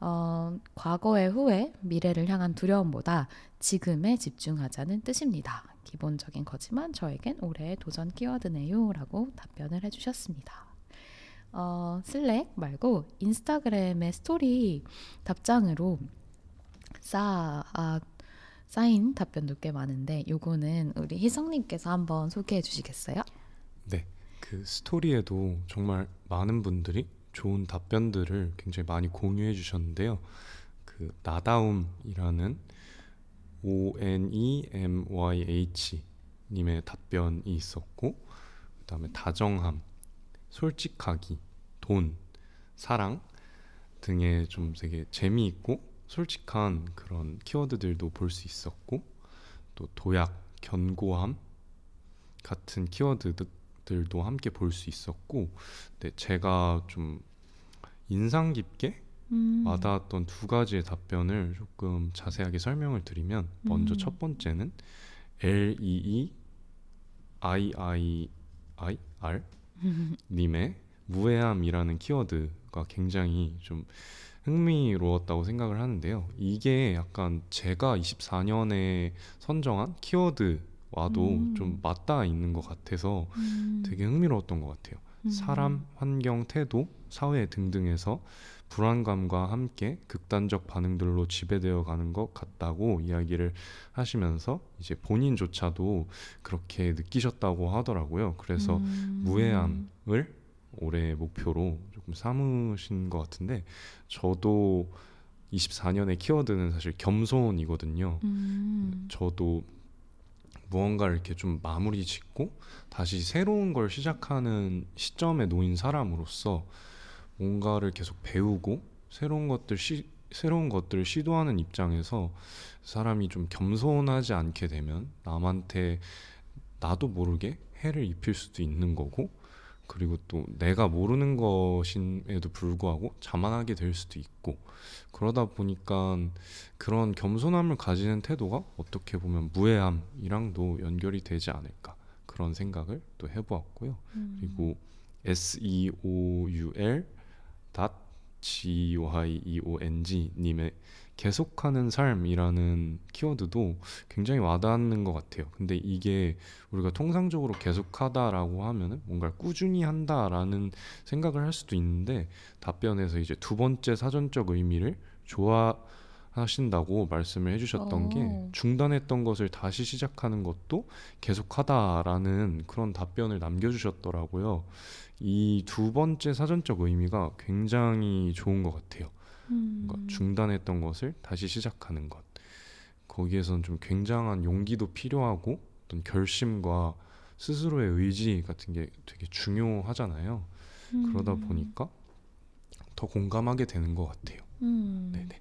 [0.00, 3.28] 어, 과거의 후회, 미래를 향한 두려움보다
[3.58, 5.64] 지금에 집중하자는 뜻입니다.
[5.84, 8.92] 기본적인 거지만 저에겐 올해의 도전 키워드네요.
[8.92, 10.70] 라고 답변을 해주셨습니다.
[11.52, 14.84] 어, 슬랙 말고 인스타그램의 스토리
[15.24, 15.98] 답장으로
[17.00, 18.00] 싸, 아,
[18.68, 23.22] 쌓인 답변도 꽤 많은데 요거는 우리 희성님께서 한번 소개해 주시겠어요?
[23.84, 24.06] 네,
[24.40, 30.20] 그 스토리에도 정말 많은 분들이 좋은 답변들을 굉장히 많이 공유해 주셨는데요.
[30.84, 32.58] 그 나다움이라는
[33.62, 36.02] O N E M Y H
[36.50, 38.16] 님의 답변이 있었고
[38.80, 39.82] 그다음에 다정함,
[40.50, 41.38] 솔직하기,
[41.80, 42.16] 돈,
[42.74, 43.20] 사랑
[44.00, 49.00] 등의 좀 되게 재미있고 솔직한 그런 키워드들도 볼 수 있었고
[49.76, 51.36] 또 도약, 견고함
[52.42, 55.48] 같은 키워드들도 함께 볼 수 있었고
[56.00, 57.22] 네, 제가 좀
[58.08, 59.00] 인상 깊게
[59.30, 59.64] 음.
[59.64, 63.98] 와닿았던 두 가지의 답변을 조금 자세하게 설명을 드리면 먼저 음.
[63.98, 64.72] 첫 번째는
[65.42, 66.32] L E E
[67.38, 68.28] I I
[68.78, 69.42] I R
[70.28, 70.74] 님의
[71.06, 73.86] 무해함이라는 키워드가 굉장히 좀
[74.44, 76.26] 흥미로웠다고 생각을 하는데요.
[76.38, 81.54] 이게 약간 제가 24년에 선정한 키워드와도 음.
[81.56, 83.82] 좀 맞닿아 있는 것 같아서 음.
[83.86, 85.00] 되게 흥미로웠던 것 같아요.
[85.24, 85.30] 음.
[85.30, 88.22] 사람, 환경, 태도, 사회 등등에서
[88.70, 93.52] 불안감과 함께 극단적 반응들로 지배되어 가는 것 같다고 이야기를
[93.92, 96.08] 하시면서 이제 본인조차도
[96.42, 98.36] 그렇게 느끼셨다고 하더라고요.
[98.38, 99.22] 그래서 음.
[99.24, 100.32] 무해함을
[100.72, 103.64] 올해 목표로 조금 삼으신 것 같은데
[104.08, 104.90] 저도
[105.52, 108.20] 24년의 키워드는 사실 겸손이거든요.
[108.22, 109.08] 음.
[109.10, 109.64] 저도
[110.68, 112.52] 무언가를 이렇게 좀 마무리 짓고
[112.88, 116.64] 다시 새로운 걸 시작하는 시점에 놓인 사람으로서
[117.36, 122.32] 뭔가를 계속 배우고 새로운 것들 시, 새로운 것들을 시도하는 입장에서
[122.82, 125.98] 사람이 좀 겸손하지 않게 되면 남한테
[126.78, 129.30] 나도 모르게 해를 입힐 수도 있는 거고
[129.90, 134.56] 그리고 또 내가 모르는 것임에도 불구하고 자만하게 될 수도 있고
[135.10, 136.16] 그러다 보니까
[136.78, 143.98] 그런 겸손함을 가지는 태도가 어떻게 보면 무해함이랑도 연결이 되지 않을까 그런 생각을 또 해보았고요.
[144.14, 144.36] 음.
[144.38, 144.78] 그리고
[145.24, 147.04] S E O U L
[147.72, 147.92] dot
[148.40, 150.70] G Y E O N G 님의
[151.20, 153.76] 계속하는 삶이라는 키워드도
[154.08, 155.44] 굉장히 와닿는 것 같아요.
[155.50, 156.38] 근데 이게
[156.70, 160.70] 우리가 통상적으로 계속하다라고 하면은 뭔가를 꾸준히 한다라는
[161.04, 165.76] 생각을 할 수도 있는데 답변에서 이제 두 번째 사전적 의미를 좋아
[166.30, 168.48] 하신다고 말씀을 해주셨던 게 오.
[168.52, 170.88] 중단했던 것을 다시 시작하는 것도
[171.20, 174.64] 계속하다라는 그런 답변을 남겨주셨더라고요.
[175.20, 179.10] 이 두 번째 사전적 의미가 굉장히 좋은 것 같아요.
[179.50, 179.86] 음.
[179.86, 182.24] 뭔가 중단했던 것을 다시 시작하는 것.
[183.08, 186.94] 거기에선 좀 굉장한 용기도 필요하고 어떤 결심과
[187.36, 190.44] 스스로의 의지 같은 게 되게 중요하잖아요.
[190.90, 191.40] 그러다 음.
[191.40, 191.88] 보니까
[192.94, 194.42] 더 공감하게 되는 것 같아요.
[194.62, 195.10] 음.
[195.12, 195.40] 네네.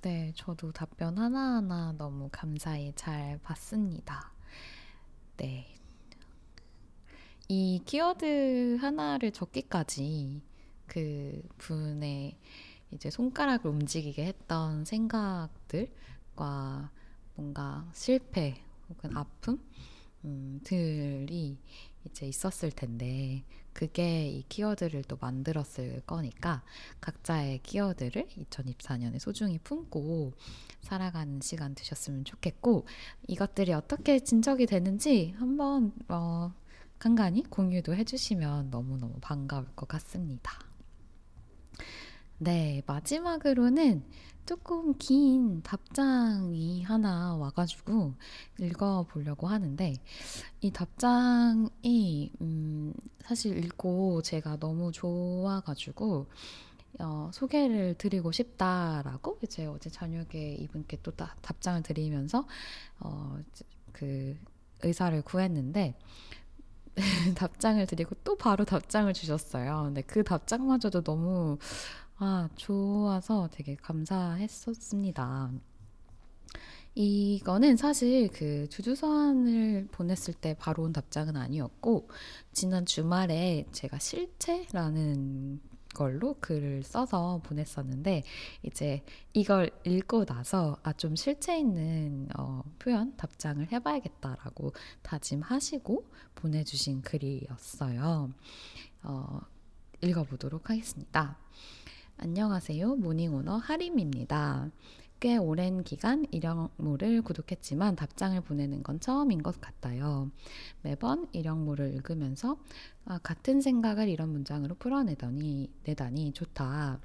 [0.00, 4.32] 네, 저도 답변 하나하나 너무 감사히 잘 봤습니다.
[5.36, 5.74] 네.
[7.48, 10.42] 이 키워드 하나를 적기까지
[10.86, 12.36] 그 분의
[12.90, 15.90] 이제 손가락을 움직이게 했던 생각들과
[17.34, 19.60] 뭔가 실패 혹은 아픔
[20.24, 21.56] 음, 들이
[22.04, 26.64] 이제 있었을 텐데 그게 이 키워드를 또 만들었을 거니까
[27.00, 30.32] 각자의 키워드를 2024년에 소중히 품고
[30.80, 32.86] 살아가는 시간 되셨으면 좋겠고
[33.28, 36.52] 이것들이 어떻게 진척이 되는지 한번 어,
[36.98, 40.67] 간간히 공유도 해주시면 너무너무 반가울 것 같습니다.
[42.38, 44.04] 네, 마지막으로는
[44.46, 48.14] 조금 긴 답장이 하나 와가지고
[48.60, 49.94] 읽어보려고 하는데
[50.60, 56.26] 이 답장이 음, 사실 읽고 제가 너무 좋아가지고
[57.00, 62.46] 어, 소개를 드리고 싶다라고 이제 어제 저녁에 이분께 또 다- 답장을 드리면서
[63.00, 63.38] 어,
[63.92, 64.36] 그
[64.82, 65.96] 의사를 구했는데
[67.36, 69.82] 답장을 드리고 또 바로 답장을 주셨어요.
[69.84, 71.58] 근데 그 답장마저도 너무
[72.20, 75.52] 아, 좋아서 되게 감사했었습니다.
[76.96, 82.08] 이거는 사실 그 주주서한을 보냈을 때 바로 온 답장은 아니었고,
[82.52, 85.60] 지난 주말에 제가 실체라는
[85.94, 88.24] 걸로 글을 써서 보냈었는데,
[88.64, 96.04] 이제 이걸 읽고 나서, 아, 좀 실체 있는 어, 표현, 답장을 해봐야겠다라고 다짐하시고
[96.34, 98.32] 보내주신 글이었어요.
[99.04, 99.40] 어,
[100.02, 101.38] 읽어보도록 하겠습니다.
[102.20, 102.96] 안녕하세요.
[102.96, 104.72] 모닝오너 하림입니다.
[105.20, 110.28] 꽤 오랜 기간 일영모를 구독했지만 답장을 보내는 건 처음인 것 같아요.
[110.82, 112.58] 매번 일영모를 읽으면서
[113.04, 117.00] 아, 같은 생각을 이런 문장으로 풀어내더니 내다니 좋다.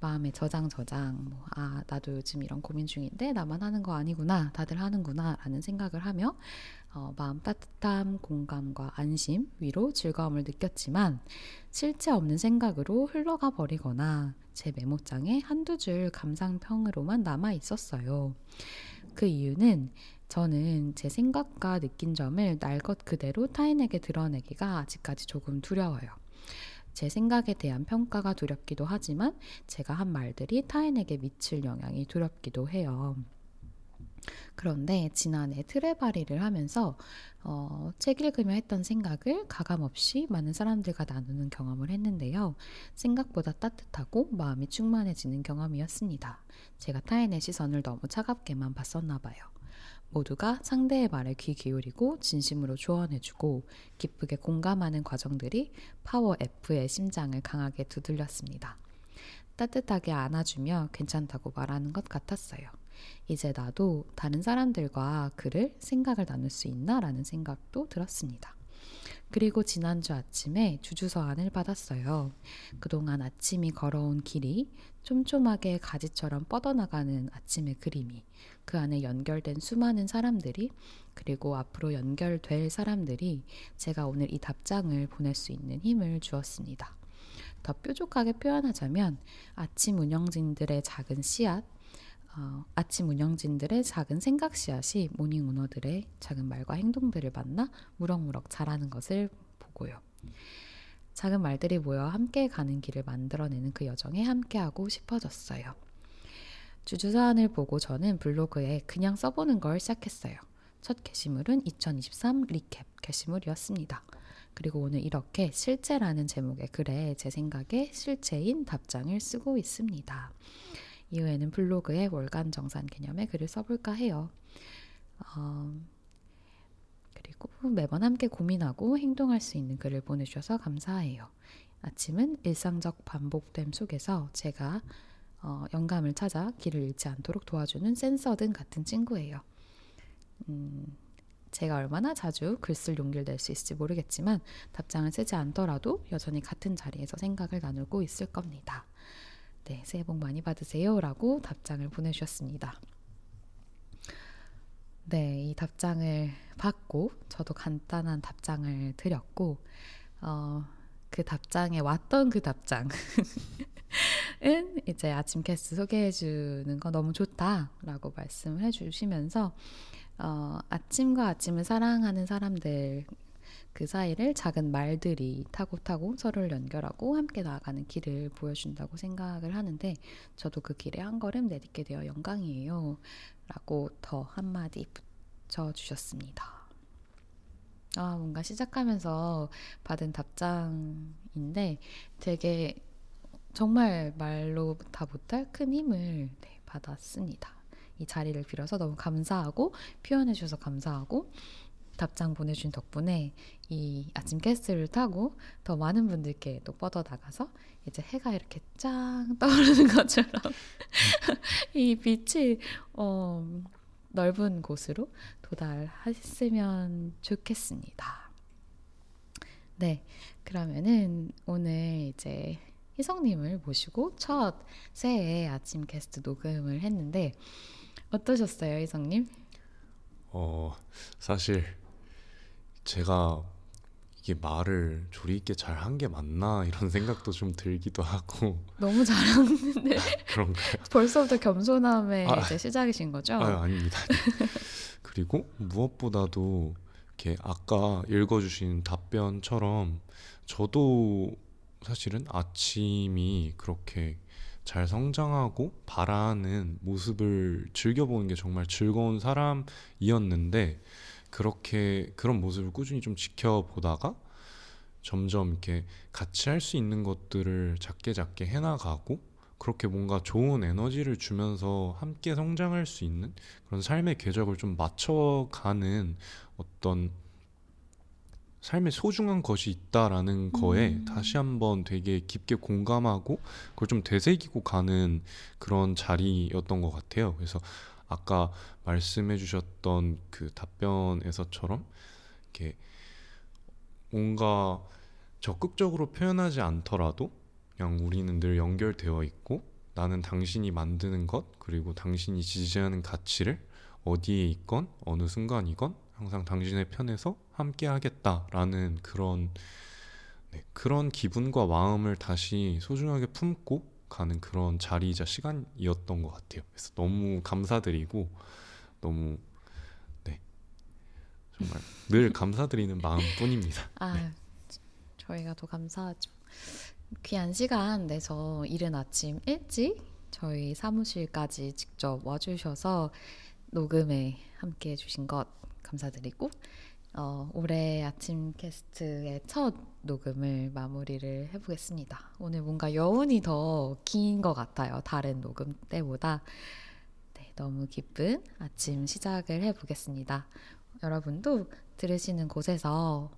[0.00, 1.24] 마음의 저장 저장.
[1.24, 4.50] 뭐, 아 나도 요즘 이런 고민 중인데 나만 하는 거 아니구나.
[4.52, 6.36] 다들 하는구나라는 생각을 하며
[6.94, 11.20] 어, 마음 따뜻함, 공감과 안심, 위로, 즐거움을 느꼈지만
[11.70, 18.34] 실체 없는 생각으로 흘러가 버리거나 제 메모장에 한두 줄 감상평으로만 남아 있었어요.
[19.14, 19.90] 그 이유는
[20.28, 26.08] 저는 제 생각과 느낀 점을 날 것 그대로 타인에게 드러내기가 아직까지 조금 두려워요.
[26.94, 29.36] 제 생각에 대한 평가가 두렵기도 하지만
[29.66, 33.16] 제가 한 말들이 타인에게 미칠 영향이 두렵기도 해요.
[34.54, 36.96] 그런데 지난해 트레바리를 하면서
[37.44, 42.56] 어, 책 읽으며 했던 생각을 가감없이 많은 사람들과 나누는 경험을 했는데요.
[42.94, 46.42] 생각보다 따뜻하고 마음이 충만해지는 경험이었습니다.
[46.78, 49.36] 제가 타인의 시선을 너무 차갑게만 봤었나 봐요.
[50.10, 53.66] 모두가 상대의 말에 귀 기울이고 진심으로 조언해주고
[53.98, 58.78] 기쁘게 공감하는 과정들이 파워 F의 심장을 강하게 두들렸습니다.
[59.56, 62.77] 따뜻하게 안아주며 괜찮다고 말하는 것 같았어요.
[63.28, 68.56] 이제 나도 다른 사람들과 글을 생각을 나눌 수 있나라는 생각도 들었습니다.
[69.30, 72.32] 그리고 지난주 아침에 주주서안을 받았어요.
[72.80, 74.70] 그동안 아침이 걸어온 길이
[75.02, 78.24] 촘촘하게 가지처럼 뻗어나가는 아침의 그림이
[78.64, 80.70] 그 안에 연결된 수많은 사람들이
[81.14, 83.42] 그리고 앞으로 연결될 사람들이
[83.76, 86.96] 제가 오늘 이 답장을 보낼 수 있는 힘을 주었습니다.
[87.62, 89.18] 더 뾰족하게 표현하자면
[89.54, 91.64] 아침 운영진들의 작은 씨앗,
[92.36, 99.28] 어, 아침 운영진들의 작은 생각 씨앗이 모닝 오너들의 작은 말과 행동들을 만나 무럭무럭 자라는 것을
[99.58, 100.00] 보고요.
[101.14, 105.74] 작은 말들이 모여 함께 가는 길을 만들어내는 그 여정에 함께하고 싶어졌어요.
[106.84, 110.36] 주주사안을 보고 저는 블로그에 그냥 써보는 걸 시작했어요.
[110.80, 114.02] 첫 게시물은 2023 리캡 게시물이었습니다.
[114.54, 120.32] 그리고 오늘 이렇게 실제라는 제목의 글에 제 생각에 실체인 답장을 쓰고 있습니다.
[121.10, 124.30] 이후에는 블로그에 월간 정산 개념의 글을 써볼까 해요.
[125.36, 125.74] 어,
[127.14, 131.28] 그리고 매번 함께 고민하고 행동할 수 있는 글을 보내주셔서 감사해요.
[131.82, 134.82] 아침은 일상적 반복됨 속에서 제가
[135.42, 139.40] 어, 영감을 찾아 길을 잃지 않도록 도와주는 센서 등 같은 친구예요.
[140.48, 140.96] 음,
[141.50, 144.40] 제가 얼마나 자주 글 쓸 용기를 낼 수 있을지 모르겠지만
[144.72, 148.84] 답장을 쓰지 않더라도 여전히 같은 자리에서 생각을 나누고 있을 겁니다.
[149.68, 150.98] 네, 새해 복 많이 받으세요.
[150.98, 152.80] 라고 답장을 보내주셨습니다.
[155.04, 159.58] 네, 이 답장을 받고 저도 간단한 답장을 드렸고,
[160.22, 160.64] 어,
[161.10, 162.88] 그 답장에 왔던 그 답장은
[164.86, 169.54] 이제 아침 캐스 소개해 주는 거 너무 좋다라고 말씀을 해 주시면서
[170.16, 173.04] 어, 아침과 아침을 사랑하는 사람들
[173.72, 179.94] 그 사이를 작은 말들이 타고 타고 서로를 연결하고 함께 나아가는 길을 보여준다고 생각을 하는데
[180.36, 182.98] 저도 그 길에 한 걸음 내딛게 되어 영광이에요.
[183.46, 184.86] 라고 더 한마디
[185.48, 186.58] 붙여주셨습니다.
[187.96, 189.48] 아, 뭔가 시작하면서
[189.84, 191.78] 받은 답장인데
[192.20, 192.82] 되게
[193.54, 197.50] 정말 말로 다 못할 큰 힘을 네, 받았습니다.
[197.98, 201.30] 이 자리를 빌어서 너무 감사하고 표현해 주셔서 감사하고
[201.98, 203.34] 답장 보내준 덕분에
[203.68, 207.50] 이 아침 가스를 타고 더 많은 분들께 또 뻗어 나가서
[207.86, 210.30] 이제 해가 이렇게 짱 떠오르는 것처럼
[211.74, 212.58] 이 빛이
[212.94, 213.46] 어,
[214.10, 215.10] 넓은 곳으로
[215.42, 218.30] 도달했으면 좋겠습니다.
[219.76, 220.02] 네,
[220.44, 222.58] 그러면은 오늘 이제
[222.98, 224.56] 희성님을 모시고 첫
[224.92, 227.32] 새해 아침 게스트 녹음을 했는데
[228.10, 229.28] 어떠셨어요, 희성님?
[230.30, 230.74] 어
[231.18, 231.64] 사실
[232.88, 233.42] 제가
[234.22, 239.96] 이게 말을 조리 있게 잘 한 게 맞나 이런 생각도 좀 들기도 하고 너무 잘하는데
[240.28, 240.72] 그런가요?
[240.90, 243.34] 벌써부터 겸손함의 아, 이제 시작이신 거죠?
[243.34, 243.98] 아유, 아닙니다.
[245.02, 246.74] 그리고 무엇보다도
[247.08, 250.00] 이렇게 아까 읽어주신 답변처럼
[250.46, 251.32] 저도
[251.82, 254.18] 사실은 아침이 그렇게
[254.64, 260.80] 잘 성장하고 바라는 모습을 즐겨보는 게 정말 즐거운 사람이었는데
[261.30, 264.14] 그렇게 그런 모습을 꾸준히 좀 지켜보다가
[265.02, 269.20] 점점 이렇게 같이 할 수 있는 것들을 작게 작게 해나가고
[269.58, 273.34] 그렇게 뭔가 좋은 에너지를 주면서 함께 성장할 수 있는
[273.66, 276.16] 그런 삶의 궤적을 좀 맞춰가는
[276.56, 277.10] 어떤
[278.60, 281.04] 삶에 소중한 것이 있다라는 거에 음.
[281.04, 285.22] 다시 한번 되게 깊게 공감하고 그걸 좀 되새기고 가는
[285.58, 287.34] 그런 자리였던 것 같아요.
[287.36, 287.60] 그래서
[288.08, 288.50] 아까
[288.84, 291.84] 말씀해 주셨던 그 답변에서처럼
[292.44, 292.76] 이렇게
[294.10, 294.82] 뭔가
[295.40, 297.30] 적극적으로 표현하지 않더라도
[297.76, 299.62] 그냥 우리는 늘 연결되어 있고
[299.94, 303.60] 나는 당신이 만드는 것 그리고 당신이 지지하는 가치를
[304.04, 309.50] 어디에 있건 어느 순간이건 항상 당신의 편에서 함께 하겠다라는 그런
[310.50, 316.62] 네, 그런 기분과 마음을 다시 소중하게 품고 가는 그런 자리이자 시간이었던 것 같아요.
[316.72, 318.28] 그래서 너무 감사드리고
[319.00, 319.38] 너무
[320.24, 320.40] 네
[321.56, 323.90] 정말 늘 감사드리는 마음뿐입니다.
[323.96, 324.32] 아, 네.
[325.18, 326.30] 저희가 더 감사하죠.
[327.22, 329.96] 귀한 시간 내서 이른 아침 일찍
[330.30, 333.10] 저희 사무실까지 직접 와주셔서
[333.70, 335.46] 녹음에 함께 해주신 것
[335.82, 336.50] 감사드리고
[337.14, 342.18] 어, 올해 아침 캐스트의 첫 녹음을 마무리를 해보겠습니다.
[342.38, 345.00] 오늘 뭔가 여운이 더 긴 것 같아요.
[345.04, 346.42] 다른 녹음 때보다.
[347.34, 350.46] 네, 너무 기쁜 아침 시작을 해보겠습니다.
[351.02, 353.30] 여러분도 들으시는 곳에서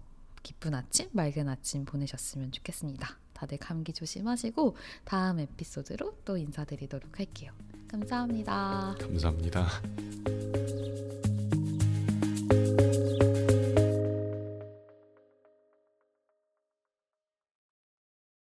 [0.42, 3.16] 기쁜 아침, 맑은 아침 보내셨으면 좋겠습니다.
[3.32, 7.52] 다들 감기 조심하시고 다음 에피소드로 또 인사드리도록 할게요.
[7.88, 8.94] 감사합니다.
[9.00, 9.66] 감사합니다.